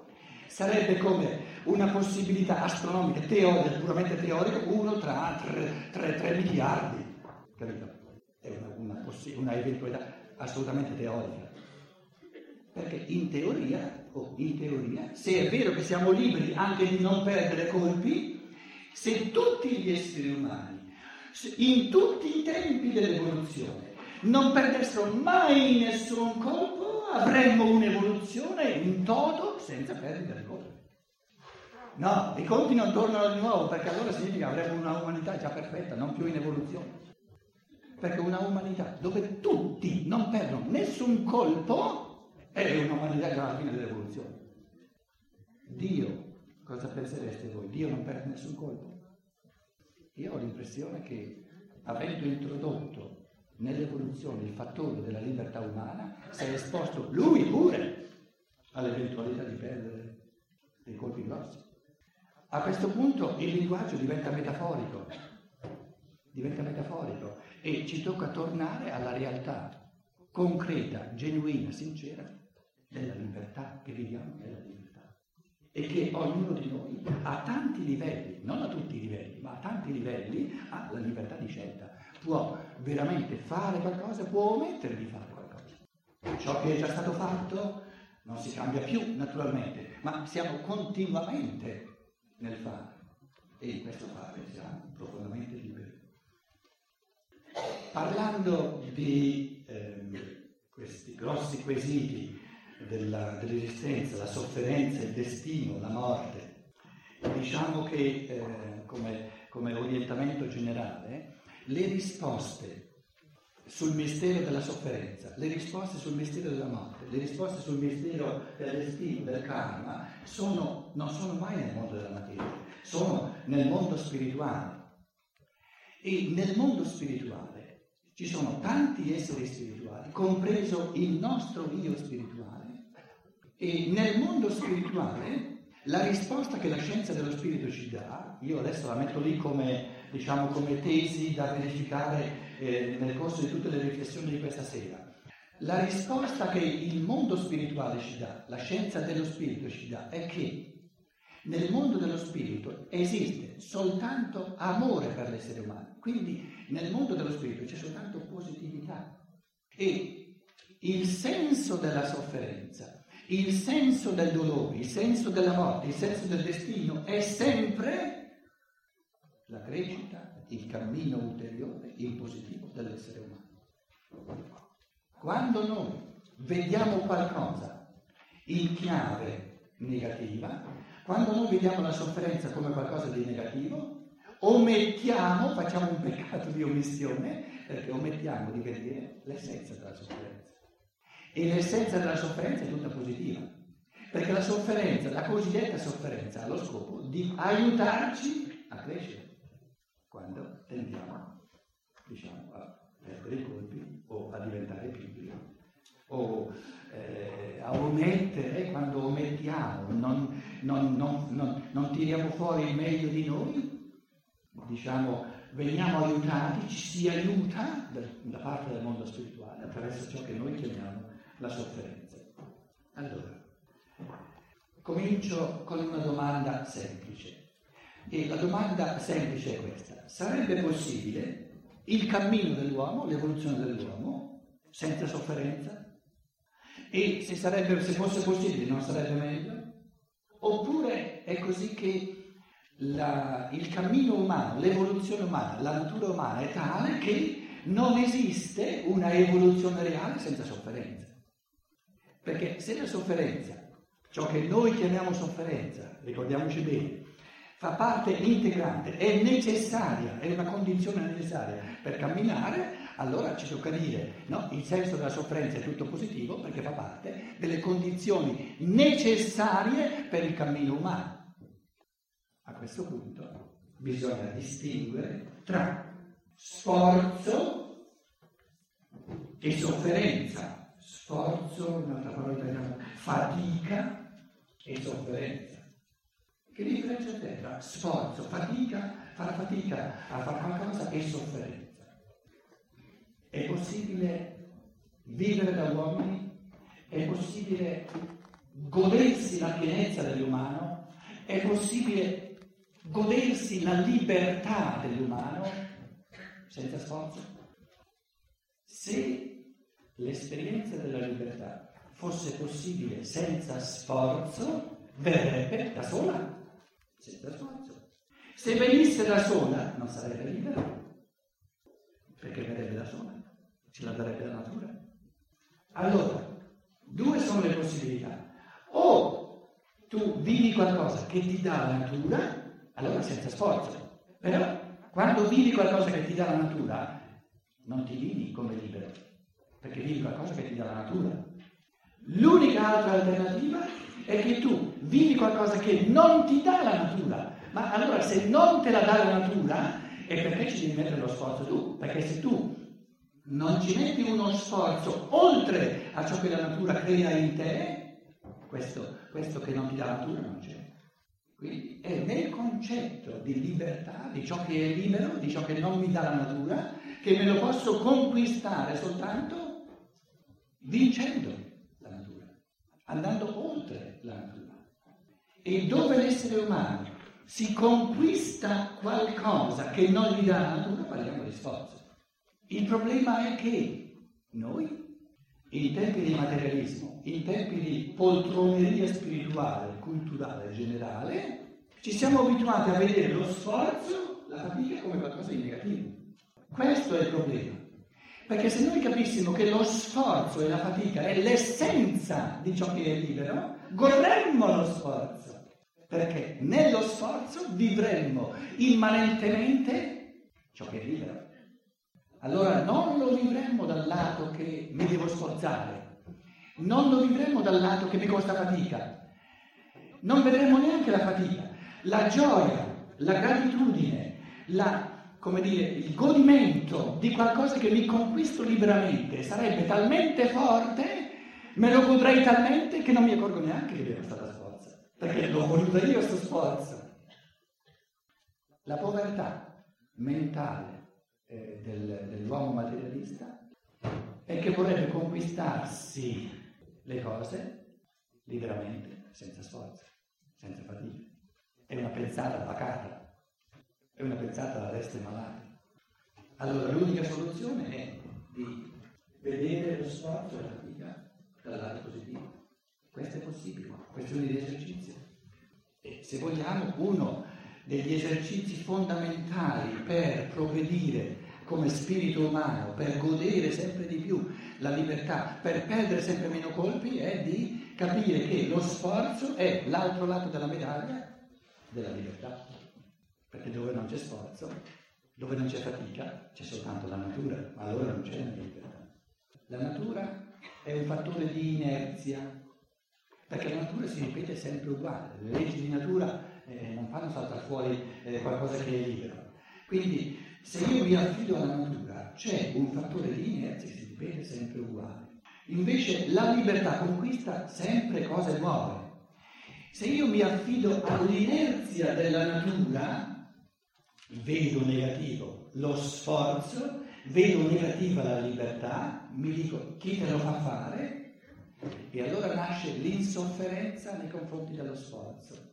sarebbe 0.49 0.97
come 0.97 1.47
una 1.65 1.87
possibilità 1.89 2.63
astronomica, 2.63 3.21
teorica, 3.21 3.79
puramente 3.79 4.17
teorica, 4.17 4.59
uno 4.67 4.99
tra 4.99 5.41
3 5.93 6.35
miliardi. 6.35 7.05
Capito? 7.57 7.89
È 8.41 8.49
una, 8.49 8.75
una, 8.77 9.05
una 9.37 9.53
eventualità 9.53 10.18
assolutamente 10.39 10.97
teorica. 10.97 11.51
Perché 12.73 13.05
in 13.09 13.31
teoria, 13.31 14.07
o 14.13 14.35
in 14.37 14.59
teoria, 14.59 15.11
se 15.13 15.47
è 15.47 15.51
vero 15.51 15.73
che 15.73 15.83
siamo 15.83 16.11
liberi 16.11 16.55
anche 16.55 16.87
di 16.87 17.01
non 17.01 17.23
perdere 17.25 17.69
colpi, 17.69 18.41
se 18.93 19.31
tutti 19.31 19.69
gli 19.69 19.91
esseri 19.93 20.31
umani, 20.31 20.93
in 21.57 21.91
tutti 21.91 22.39
i 22.39 22.43
tempi 22.43 22.93
dell'evoluzione, 22.93 23.95
non 24.23 24.53
perdessero 24.53 25.13
mai 25.13 25.79
nessun 25.79 26.39
colpo, 26.39 27.07
avremmo 27.13 27.65
un'evoluzione 27.65 28.71
in 28.71 29.05
toto 29.05 29.59
senza 29.61 29.95
perdere 29.95 30.45
colpi. 30.45 30.77
No, 31.97 32.35
i 32.37 32.45
colpi 32.45 32.75
non 32.75 32.93
tornano 32.93 33.35
di 33.35 33.41
nuovo 33.41 33.67
perché 33.67 33.89
allora 33.89 34.13
significa 34.13 34.53
che 34.53 34.61
avremo 34.61 34.81
una 34.81 34.99
umanità 34.99 35.37
già 35.37 35.49
perfetta, 35.49 35.97
non 35.97 36.15
più 36.15 36.27
in 36.27 36.37
evoluzione. 36.37 37.08
Perché 37.99 38.21
una 38.21 38.39
umanità 38.39 38.97
dove 39.01 39.41
tutti 39.41 40.07
non 40.07 40.31
perdono 40.31 40.71
nessun 40.71 41.25
colpo 41.25 42.31
è 42.53 42.85
un'umanità 42.85 43.35
già 43.35 43.49
alla 43.49 43.59
fine 43.59 43.73
dell'evoluzione. 43.73 44.39
Dio, 45.67 46.37
cosa 46.65 46.87
pensereste 46.89 47.49
voi? 47.49 47.69
Dio 47.71 47.89
non 47.89 48.05
perde 48.05 48.31
nessun 48.31 48.55
colpo? 48.55 48.99
Io 50.15 50.33
ho 50.33 50.39
l'impressione 50.39 51.03
che 51.03 51.45
avendo 51.85 52.27
introdotto 52.27 53.27
nell'evoluzione 53.57 54.43
il 54.43 54.53
fattore 54.53 55.03
della 55.03 55.21
libertà 55.21 55.61
umana, 55.61 56.17
si 56.31 56.45
è 56.45 56.53
esposto 56.53 57.09
lui 57.11 57.45
pure 57.45 58.09
all'eventualità 58.73 59.43
di 59.43 59.57
perdere 59.57 60.19
dei 60.85 60.95
colpi 60.95 61.25
grossi. 61.25 61.59
A 62.51 62.63
questo 62.63 62.89
punto 62.89 63.37
il 63.39 63.55
linguaggio 63.55 63.97
diventa 63.97 64.31
metaforico, 64.31 65.07
diventa 66.31 66.63
metaforico 66.63 67.37
e 67.61 67.87
ci 67.87 68.03
tocca 68.03 68.29
tornare 68.29 68.91
alla 68.91 69.13
realtà 69.13 69.91
concreta, 70.31 71.15
genuina, 71.15 71.73
sincera 71.73 72.23
della 72.89 73.15
libertà, 73.15 73.81
che 73.85 73.93
viviamo 73.93 74.35
nella 74.39 74.59
libertà. 74.61 75.17
E 75.73 75.87
che 75.87 76.11
ognuno 76.15 76.53
di 76.53 76.69
noi 76.69 77.03
a 77.23 77.43
tanti 77.43 77.85
livelli, 77.85 78.41
non 78.43 78.63
a 78.63 78.69
tutti 78.69 78.97
i 78.97 79.01
livelli, 79.01 79.41
ma 79.41 79.53
a 79.53 79.59
tanti 79.59 79.93
livelli 79.93 80.59
ha 80.71 80.89
la 80.93 80.99
libertà 80.99 81.37
di 81.37 81.49
scelta. 81.49 81.91
Può 82.21 82.59
veramente 82.79 83.37
fare 83.37 83.79
qualcosa, 83.81 84.25
può 84.25 84.55
omettere 84.55 84.97
di 84.97 85.05
fare 85.05 85.31
qualcosa. 85.31 85.75
Ciò 86.39 86.61
che 86.63 86.77
è 86.77 86.79
già 86.79 86.89
stato 86.89 87.13
fatto 87.13 87.83
non 88.25 88.39
si 88.39 88.53
cambia 88.53 88.81
più 88.81 89.17
naturalmente, 89.17 89.97
ma 90.03 90.27
siamo 90.27 90.59
continuamente 90.59 91.87
nel 92.39 92.57
fare. 92.57 92.97
E 93.59 93.69
in 93.71 93.83
questo 93.83 94.07
fare 94.07 94.41
siamo 94.53 94.83
profondamente 94.97 95.55
liberi. 95.55 95.78
Parlando 97.93 98.85
di 98.93 99.65
ehm, 99.67 100.19
questi 100.73 101.15
grossi 101.15 101.63
quesiti 101.63 102.39
della, 102.89 103.39
dell'esistenza, 103.41 104.17
la 104.17 104.27
sofferenza, 104.27 105.03
il 105.03 105.13
destino, 105.13 105.79
la 105.81 105.89
morte. 105.89 106.73
Diciamo 107.35 107.83
che 107.85 108.27
eh, 108.29 108.85
come, 108.87 109.31
come 109.49 109.75
orientamento 109.75 110.47
generale 110.47 111.41
le 111.65 111.87
risposte 111.87 112.89
sul 113.69 113.95
mistero 113.95 114.45
della 114.45 114.63
sofferenza, 114.63 115.35
le 115.37 115.49
risposte 115.49 115.99
sul 115.99 116.15
mistero 116.15 116.51
della 116.51 116.67
morte, 116.67 117.05
le 117.11 117.19
risposte 117.19 117.61
sul 117.61 117.79
mistero 117.79 118.43
del 118.57 118.79
destino, 118.79 119.31
del 119.31 119.43
karma, 119.43 120.09
sono, 120.25 120.91
non 120.95 121.09
sono 121.11 121.35
mai 121.35 121.57
nel 121.57 121.75
mondo 121.75 121.97
della 121.97 122.09
materia, 122.11 122.51
sono 122.83 123.35
nel 123.45 123.69
mondo 123.69 123.97
spirituale. 123.97 124.78
E 126.01 126.33
nel 126.35 126.57
mondo 126.57 126.85
spirituale 126.85 127.59
ci 128.15 128.27
sono 128.27 128.61
tanti 128.61 129.13
esseri 129.15 129.47
spirituali, 129.47 130.11
compreso 130.11 130.93
il 130.95 131.11
nostro 131.19 131.71
io 131.73 131.97
spirituale, 131.97 132.91
e 133.57 133.91
nel 133.93 134.19
mondo 134.19 134.51
spirituale 134.51 135.57
la 135.85 136.07
risposta 136.07 136.59
che 136.59 136.69
la 136.69 136.79
scienza 136.79 137.13
dello 137.13 137.31
spirito 137.31 137.71
ci 137.71 137.89
dà, 137.89 138.39
io 138.43 138.59
adesso 138.59 138.89
la 138.89 138.95
metto 138.95 139.21
lì 139.21 139.37
come, 139.37 140.07
diciamo, 140.11 140.49
come 140.49 140.81
tesi 140.81 141.35
da 141.35 141.53
verificare 141.53 142.59
eh, 142.59 142.97
nel 143.01 143.17
corso 143.17 143.41
di 143.43 143.51
tutte 143.51 143.71
le 143.71 143.81
riflessioni 143.81 144.33
di 144.33 144.41
questa 144.41 144.63
sera, 144.63 145.15
la 145.61 145.85
risposta 145.85 146.49
che 146.49 146.61
il 146.61 147.01
mondo 147.01 147.37
spirituale 147.37 148.01
ci 148.01 148.19
dà, 148.19 148.45
la 148.49 148.59
scienza 148.59 149.01
dello 149.01 149.25
spirito 149.25 149.69
ci 149.69 149.89
dà, 149.89 150.09
è 150.09 150.27
che 150.27 150.91
nel 151.45 151.71
mondo 151.73 151.97
dello 151.97 152.19
spirito 152.19 152.87
esiste 152.91 153.59
soltanto 153.59 154.55
amore 154.59 155.09
per 155.09 155.31
l'essere 155.31 155.61
umano, 155.61 155.88
quindi 156.01 156.67
nel 156.69 156.91
mondo 156.91 157.15
dello 157.15 157.33
spirito 157.33 157.65
c'è 157.65 157.77
soltanto 157.77 158.21
positività 158.21 159.19
e 159.77 160.37
il 160.81 161.07
senso 161.07 161.77
della 161.77 162.07
sofferenza 162.07 162.99
il 163.31 163.53
senso 163.53 164.13
del 164.13 164.33
dolore, 164.33 164.77
il 164.77 164.87
senso 164.87 165.29
della 165.29 165.53
morte, 165.53 165.89
il 165.89 165.93
senso 165.93 166.27
del 166.27 166.43
destino 166.43 167.05
è 167.05 167.21
sempre 167.21 168.19
la 169.47 169.61
crescita, 169.61 170.45
il 170.49 170.67
cammino 170.67 171.19
ulteriore, 171.19 171.93
il 171.97 172.17
positivo 172.17 172.71
dell'essere 172.73 173.21
umano. 173.21 174.47
Quando 175.13 175.67
noi 175.67 176.21
vediamo 176.39 176.99
qualcosa 176.99 177.93
in 178.47 178.75
chiave 178.75 179.73
negativa, 179.79 180.65
quando 181.05 181.35
noi 181.35 181.49
vediamo 181.49 181.83
la 181.83 181.93
sofferenza 181.93 182.51
come 182.51 182.71
qualcosa 182.71 183.11
di 183.11 183.25
negativo, 183.27 183.98
omettiamo, 184.41 185.51
facciamo 185.51 185.91
un 185.91 186.01
peccato 186.01 186.51
di 186.51 186.63
omissione, 186.63 187.65
perché 187.67 187.91
omettiamo 187.91 188.51
di 188.53 188.61
vedere 188.61 189.23
l'essenza 189.25 189.75
della 189.75 189.95
sofferenza. 189.95 190.47
E 191.33 191.45
l'essenza 191.45 191.99
della 191.99 192.17
sofferenza 192.17 192.65
è 192.65 192.69
tutta 192.69 192.89
positiva, 192.89 193.41
perché 194.11 194.33
la 194.33 194.41
sofferenza, 194.41 195.11
la 195.11 195.25
cosiddetta 195.25 195.79
sofferenza, 195.79 196.43
ha 196.43 196.49
lo 196.49 196.65
scopo 196.65 197.03
di 197.03 197.33
aiutarci 197.37 198.67
a 198.69 198.77
crescere 198.77 199.37
quando 200.09 200.65
tendiamo, 200.67 201.49
diciamo, 202.07 202.53
a 202.55 202.79
perdere 203.03 203.37
i 203.37 203.45
colpi 203.45 204.05
o 204.07 204.31
a 204.31 204.39
diventare 204.41 204.89
piccoli 204.89 205.19
o 206.09 206.51
eh, 206.93 207.61
a 207.63 207.73
omettere 207.73 208.71
quando 208.71 209.05
omettiamo, 209.07 209.91
non, 209.91 210.43
non, 210.63 210.97
non, 210.97 211.69
non, 211.73 211.91
tiriamo 211.93 212.31
fuori 212.31 212.69
il 212.69 212.75
meglio 212.75 213.09
di 213.09 213.25
noi, 213.25 213.78
diciamo 214.67 215.25
veniamo 215.53 216.05
aiutati, 216.05 216.69
ci 216.69 216.87
si 216.87 217.09
aiuta 217.09 217.89
da 218.23 218.39
parte 218.39 218.73
del 218.73 218.83
mondo 218.83 219.07
spirituale 219.07 219.65
attraverso 219.65 220.09
ciò 220.11 220.23
che 220.25 220.33
noi 220.33 220.55
chiamiamo 220.55 221.03
la 221.39 221.49
sofferenza. 221.49 222.17
Allora, 222.95 223.39
comincio 224.83 225.63
con 225.65 225.79
una 225.79 225.99
domanda 225.99 226.65
semplice. 226.65 227.37
E 228.11 228.27
la 228.27 228.37
domanda 228.37 228.99
semplice 228.99 229.57
è 229.57 229.61
questa. 229.61 230.09
Sarebbe 230.09 230.61
possibile 230.63 231.63
il 231.85 232.07
cammino 232.07 232.55
dell'uomo, 232.55 233.07
l'evoluzione 233.07 233.65
dell'uomo, 233.65 234.59
senza 234.71 235.07
sofferenza? 235.07 235.85
E 236.91 237.23
se, 237.23 237.37
sarebbe, 237.37 237.81
se 237.83 237.93
fosse 237.93 238.23
possibile 238.23 238.71
non 238.71 238.81
sarebbe 238.81 239.21
meglio? 239.21 239.53
Oppure 240.41 241.25
è 241.25 241.39
così 241.39 241.75
che 241.75 242.18
la, 242.81 243.49
il 243.53 243.69
cammino 243.69 244.15
umano, 244.15 244.61
l'evoluzione 244.61 245.25
umana, 245.25 245.61
la 245.61 245.73
natura 245.73 246.09
umana 246.09 246.41
è 246.41 246.53
tale 246.53 246.99
che 246.99 247.47
non 247.65 247.99
esiste 247.99 248.83
una 248.87 249.13
evoluzione 249.13 249.83
reale 249.83 250.19
senza 250.19 250.45
sofferenza? 250.45 251.07
Perché 252.23 252.61
se 252.61 252.79
la 252.79 252.87
sofferenza, 252.87 253.55
ciò 254.11 254.27
che 254.27 254.41
noi 254.41 254.75
chiamiamo 254.75 255.13
sofferenza, 255.13 255.99
ricordiamoci 256.03 256.61
bene, 256.61 257.03
fa 257.57 257.71
parte 257.71 258.13
integrante, 258.13 258.97
è 258.97 259.23
necessaria, 259.23 260.21
è 260.21 260.31
una 260.31 260.45
condizione 260.45 261.01
necessaria 261.07 261.61
per 261.83 261.97
camminare, 261.97 262.77
allora 262.97 263.35
ci 263.37 263.49
tocca 263.49 263.71
dire, 263.71 264.23
no, 264.27 264.49
il 264.53 264.63
senso 264.63 264.97
della 264.97 265.09
sofferenza 265.09 265.59
è 265.59 265.63
tutto 265.63 265.87
positivo 265.87 266.41
perché 266.41 266.63
fa 266.63 266.71
parte 266.71 267.35
delle 267.39 267.59
condizioni 267.59 268.55
necessarie 268.59 270.07
per 270.09 270.25
il 270.25 270.35
cammino 270.35 270.75
umano. 270.75 271.18
A 272.49 272.53
questo 272.53 272.85
punto 272.87 273.57
bisogna 273.77 274.31
distinguere 274.31 275.43
tra 275.45 275.95
sforzo 276.35 277.87
e 279.39 279.53
sofferenza 279.59 280.59
sforzo, 280.79 281.71
un'altra 281.73 282.11
parola 282.11 282.33
italiana, 282.39 282.77
fatica 282.97 284.11
e 284.65 284.81
sofferenza. 284.83 285.57
Che 286.53 286.63
differenza 286.65 287.19
c'è 287.19 287.41
tra 287.41 287.61
sforzo, 287.61 288.23
fatica, 288.25 288.95
fare 289.15 289.33
fatica 289.35 289.95
a 290.09 290.19
fare 290.19 290.39
qualcosa 290.39 290.91
e 290.91 291.03
sofferenza? 291.03 291.99
È 293.31 293.45
possibile 293.47 294.51
vivere 295.05 295.55
da 295.55 295.71
uomini? 295.71 296.51
È 296.89 297.07
possibile 297.07 297.89
godersi 298.53 299.39
la 299.39 299.51
pienezza 299.53 300.03
dell'umano? 300.03 300.89
È 301.27 301.41
possibile 301.41 302.28
godersi 302.89 303.63
la 303.63 303.81
libertà 303.81 304.79
dell'umano 304.83 305.45
senza 306.49 306.79
sforzo? 306.79 307.21
Se 308.65 309.55
l'esperienza 309.95 310.77
della 310.77 311.07
libertà 311.07 311.73
fosse 311.93 312.33
possibile 312.33 313.05
senza 313.05 313.59
sforzo, 313.59 314.89
verrebbe 314.97 315.73
da 315.73 315.83
sola, 315.83 316.47
senza 316.97 317.33
sforzo. 317.33 317.93
Se 318.35 318.55
venisse 318.55 319.05
da 319.05 319.23
sola, 319.25 319.75
non 319.77 319.89
sarebbe 319.89 320.31
libera, 320.31 320.63
perché 322.21 322.43
verrebbe 322.43 322.77
da 322.77 322.85
sola, 322.85 323.13
ce 323.71 323.85
la 323.85 323.93
darebbe 323.93 324.25
la 324.25 324.35
natura. 324.35 324.87
Allora, 325.73 326.37
due 326.85 327.19
sono 327.21 327.41
le 327.41 327.55
possibilità. 327.55 328.27
O 328.71 329.19
tu 329.89 330.21
vivi 330.21 330.53
qualcosa 330.53 331.07
che 331.07 331.21
ti 331.21 331.41
dà 331.41 331.69
la 331.69 331.77
natura, 331.79 332.38
allora 332.79 333.03
senza 333.03 333.29
sforzo. 333.29 334.01
Però 334.21 334.61
quando 334.91 335.29
vivi 335.29 335.53
qualcosa 335.53 335.91
che 335.91 336.07
ti 336.07 336.15
dà 336.15 336.31
la 336.31 336.37
natura, 336.37 337.01
non 337.67 337.85
ti 337.85 337.95
vivi 337.97 338.33
come 338.33 338.55
libero 338.55 339.07
perché 339.61 339.81
vivi 339.81 340.03
qualcosa 340.03 340.35
che 340.35 340.49
ti 340.49 340.55
dà 340.55 340.65
la 340.65 340.83
natura. 340.83 341.11
L'unica 342.05 342.77
altra 342.77 342.93
alternativa 342.93 343.67
è 344.07 344.23
che 344.23 344.41
tu 344.41 344.75
vivi 344.81 345.15
qualcosa 345.15 345.59
che 345.59 345.85
non 345.87 346.25
ti 346.27 346.43
dà 346.43 346.63
la 346.63 346.83
natura, 346.85 347.35
ma 347.51 347.73
allora 347.73 348.01
se 348.01 348.27
non 348.29 348.63
te 348.63 348.71
la 348.71 348.81
dà 348.81 349.05
la 349.05 349.19
natura 349.19 349.87
è 350.07 350.23
perché 350.23 350.49
ci 350.49 350.61
devi 350.67 350.83
mettere 350.83 351.01
lo 351.01 351.09
sforzo 351.09 351.45
tu, 351.45 351.77
perché 351.77 352.01
se 352.01 352.21
tu 352.21 352.57
non 353.25 353.61
ci 353.61 353.77
metti 353.77 354.03
uno 354.03 354.33
sforzo 354.33 355.09
oltre 355.11 355.91
a 355.93 356.07
ciò 356.07 356.19
che 356.21 356.31
la 356.31 356.49
natura 356.49 356.75
crea 356.75 357.11
in 357.11 357.37
te, 357.37 358.15
questo, 358.47 358.97
questo 359.11 359.41
che 359.41 359.53
non 359.53 359.69
ti 359.69 359.75
dà 359.75 359.85
la 359.85 359.97
natura 359.99 360.21
non 360.21 360.39
c'è. 360.41 360.58
Quindi 361.39 361.79
è 361.81 362.05
nel 362.05 362.31
concetto 362.31 363.21
di 363.23 363.41
libertà, 363.41 364.11
di 364.13 364.27
ciò 364.27 364.45
che 364.45 364.73
è 364.73 364.75
libero, 364.75 365.19
di 365.19 365.31
ciò 365.31 365.45
che 365.45 365.57
non 365.61 365.79
mi 365.79 365.89
dà 365.89 366.03
la 366.03 366.15
natura, 366.17 366.75
che 367.01 367.17
me 367.17 367.27
lo 367.27 367.39
posso 367.39 367.79
conquistare 367.79 368.77
soltanto 368.77 369.67
vincendo 370.59 371.33
la 371.79 371.91
natura, 371.91 372.27
andando 372.87 373.53
oltre 373.53 374.01
la 374.03 374.15
natura. 374.15 374.53
E 375.43 375.67
dove 375.67 375.97
l'essere 375.97 376.41
umano 376.41 376.91
si 377.25 377.53
conquista 377.53 378.77
qualcosa 378.81 379.71
che 379.71 379.89
non 379.91 380.15
gli 380.15 380.25
dà 380.25 380.41
la 380.41 380.55
natura, 380.57 380.83
parliamo 380.83 381.23
di 381.23 381.31
sforzo. 381.31 381.81
Il 382.49 382.65
problema 382.65 383.29
è 383.29 383.37
che 383.37 384.09
noi, 384.31 384.88
in 385.51 385.75
tempi 385.75 386.03
di 386.03 386.15
materialismo, 386.15 387.01
in 387.05 387.25
tempi 387.25 387.61
di 387.61 387.93
poltroneria 387.97 388.93
spirituale, 388.93 389.79
culturale 389.79 390.53
generale, 390.53 391.47
ci 391.81 391.93
siamo 391.93 392.21
abituati 392.21 392.71
a 392.71 392.79
vedere 392.79 393.13
lo 393.13 393.25
sforzo, 393.25 394.25
la 394.29 394.49
fatica 394.49 394.83
come 394.83 394.99
qualcosa 394.99 395.31
di 395.31 395.43
negativo. 395.43 395.89
Questo 396.51 396.99
è 396.99 397.03
il 397.03 397.09
problema. 397.09 397.57
Perché 398.27 398.51
se 398.51 398.67
noi 398.67 398.81
capissimo 398.81 399.33
che 399.33 399.49
lo 399.49 399.63
sforzo 399.65 400.41
e 400.41 400.49
la 400.49 400.59
fatica 400.59 401.01
è 401.01 401.19
l'essenza 401.19 402.41
di 402.43 402.55
ciò 402.55 402.75
che 402.75 402.85
è 402.85 402.95
libero, 402.99 403.57
godremmo 403.71 404.47
lo 404.55 404.65
sforzo. 404.67 405.47
Perché 405.89 406.37
nello 406.41 406.83
sforzo 406.83 407.47
vivremmo 407.53 408.35
immanentemente 408.57 410.33
ciò 410.53 410.67
che 410.67 410.83
è 410.83 410.85
libero. 410.85 411.28
Allora 412.21 412.63
non 412.65 412.99
lo 412.99 413.15
vivremmo 413.15 413.65
dal 413.65 413.87
lato 413.87 414.31
che 414.33 414.71
mi 414.73 414.87
devo 414.87 415.07
sforzare, 415.07 416.03
non 416.57 416.91
lo 416.91 417.01
vivremmo 417.01 417.41
dal 417.43 417.61
lato 417.61 417.87
che 417.89 417.97
mi 417.97 418.07
costa 418.07 418.35
fatica, 418.35 419.07
non 420.01 420.23
vedremo 420.23 420.59
neanche 420.59 420.91
la 420.91 420.99
fatica, 420.99 421.49
la 421.83 422.09
gioia, 422.09 422.75
la 422.97 423.13
gratitudine, 423.21 424.19
la 424.47 424.97
dire, 425.43 425.67
il 425.67 425.95
godimento 425.95 426.97
di 426.99 427.13
qualcosa 427.13 427.59
che 427.59 427.71
mi 427.71 427.85
conquisto 427.85 428.43
liberamente. 428.43 429.23
Sarebbe 429.23 429.67
talmente 429.67 430.29
forte, 430.29 431.11
me 431.55 431.73
lo 431.73 431.87
godrei 431.87 432.23
talmente 432.25 432.83
che 432.83 432.93
non 432.93 433.05
mi 433.05 433.13
accorgo 433.13 433.41
neanche 433.41 433.75
che 433.75 433.81
abbiamo 433.81 434.03
stata 434.03 434.33
sforza, 434.33 434.77
perché 434.97 435.29
l'ho 435.29 435.47
voluto 435.47 435.79
io 435.79 435.95
questo 435.95 436.17
sforzo. 436.17 436.87
La 438.65 438.77
povertà 438.77 439.65
mentale 439.95 440.78
eh, 441.29 441.61
del, 441.63 442.09
dell'uomo 442.09 442.53
materialista 442.53 443.49
è 444.25 444.39
che 444.41 444.51
vorrebbe 444.51 444.91
conquistarsi 444.91 446.31
le 446.83 447.03
cose 447.03 447.81
liberamente, 448.25 449.05
senza 449.13 449.43
sforzo, 449.43 449.85
senza 450.37 450.63
fatica. 450.63 451.07
È 451.67 451.77
una 451.77 451.89
pensata 451.89 452.45
pacata 452.45 453.09
è 453.99 454.03
una 454.05 454.15
pensata 454.15 454.61
da 454.61 454.71
reste 454.71 455.01
malate. 455.01 455.43
Allora 456.37 456.71
l'unica 456.71 457.03
soluzione 457.03 457.69
è 457.69 457.99
di 458.33 458.73
vedere 459.21 459.79
lo 459.83 459.89
sforzo 459.89 460.39
e 460.39 460.43
la 460.43 460.49
fatica 460.51 461.11
dal 461.43 461.59
lato 461.59 461.91
positivo. 461.91 462.47
Questo 462.93 463.17
è 463.17 463.21
possibile, 463.21 463.73
questione 463.91 464.29
di 464.29 464.39
esercizio. 464.39 464.95
E 465.81 466.05
se 466.05 466.19
vogliamo, 466.19 466.73
uno 466.77 467.25
degli 467.69 467.93
esercizi 467.93 468.55
fondamentali 468.55 469.75
per 469.85 470.29
progredire 470.29 471.27
come 471.45 471.69
spirito 471.69 472.27
umano, 472.27 472.73
per 472.73 472.97
godere 472.97 473.53
sempre 473.53 473.87
di 473.87 473.97
più 473.97 474.27
la 474.61 474.71
libertà, 474.71 475.39
per 475.43 475.67
perdere 475.67 476.01
sempre 476.01 476.29
meno 476.29 476.49
colpi, 476.49 476.97
è 476.97 477.23
di 477.23 477.75
capire 477.77 478.27
che 478.27 478.49
lo 478.49 478.61
sforzo 478.61 479.37
è 479.37 479.65
l'altro 479.67 480.07
lato 480.07 480.31
della 480.31 480.47
medaglia 480.47 481.15
della 481.69 481.91
libertà 481.91 482.47
perché 483.29 483.51
dove 483.51 483.73
non 483.73 483.85
c'è 483.85 483.99
sforzo, 483.99 484.51
dove 485.13 485.37
non 485.37 485.47
c'è 485.47 485.59
fatica, 485.59 486.31
c'è 486.33 486.45
soltanto 486.45 486.89
la 486.89 486.97
natura, 486.97 487.53
ma 487.55 487.65
allora 487.65 487.93
non 487.93 488.03
c'è 488.03 488.25
la 488.25 488.31
libertà. 488.31 488.69
La 489.49 489.61
natura 489.61 490.39
è 490.63 490.73
un 490.73 490.85
fattore 490.87 491.31
di 491.31 491.57
inerzia, 491.57 492.19
perché 493.27 493.51
la 493.51 493.61
natura 493.61 493.87
si 493.87 494.01
ripete 494.01 494.35
sempre 494.35 494.71
uguale, 494.71 495.17
le 495.21 495.39
leggi 495.39 495.61
di 495.61 495.69
natura 495.69 496.28
eh, 496.49 496.75
non 496.75 496.89
fanno 496.89 497.11
saltare 497.11 497.47
fuori 497.47 497.81
eh, 498.05 498.21
qualcosa 498.23 498.63
che 498.65 498.85
è 498.85 498.87
libero. 498.87 499.33
Quindi 499.67 500.19
se 500.43 500.65
io 500.65 500.85
mi 500.85 500.95
affido 500.95 501.37
alla 501.37 501.57
natura 501.57 502.13
c'è 502.17 502.53
un 502.55 502.73
fattore 502.73 503.15
di 503.15 503.37
inerzia 503.37 503.69
che 503.69 503.75
si 503.75 503.85
ripete 503.89 504.25
sempre 504.25 504.61
uguale. 504.61 505.07
Invece 505.47 506.09
la 506.11 506.33
libertà 506.33 506.79
conquista 506.79 507.49
sempre 507.49 508.07
cose 508.07 508.39
nuove. 508.39 508.87
Se 509.73 509.87
io 509.87 510.07
mi 510.07 510.21
affido 510.21 510.83
all'inerzia 510.85 511.95
della 511.95 512.27
natura, 512.27 513.33
vedo 514.09 514.65
negativo 514.65 515.51
lo 515.55 515.77
sforzo, 515.77 516.85
vedo 517.05 517.49
negativa 517.49 518.03
la 518.03 518.21
libertà, 518.21 519.09
mi 519.13 519.33
dico 519.33 519.77
chi 519.79 519.99
te 519.99 520.11
lo 520.11 520.19
fa 520.19 520.41
fare 520.41 521.21
e 521.91 522.03
allora 522.03 522.35
nasce 522.35 522.73
l'insofferenza 522.73 523.97
nei 523.97 524.09
confronti 524.09 524.55
dello 524.55 524.75
sforzo. 524.75 525.48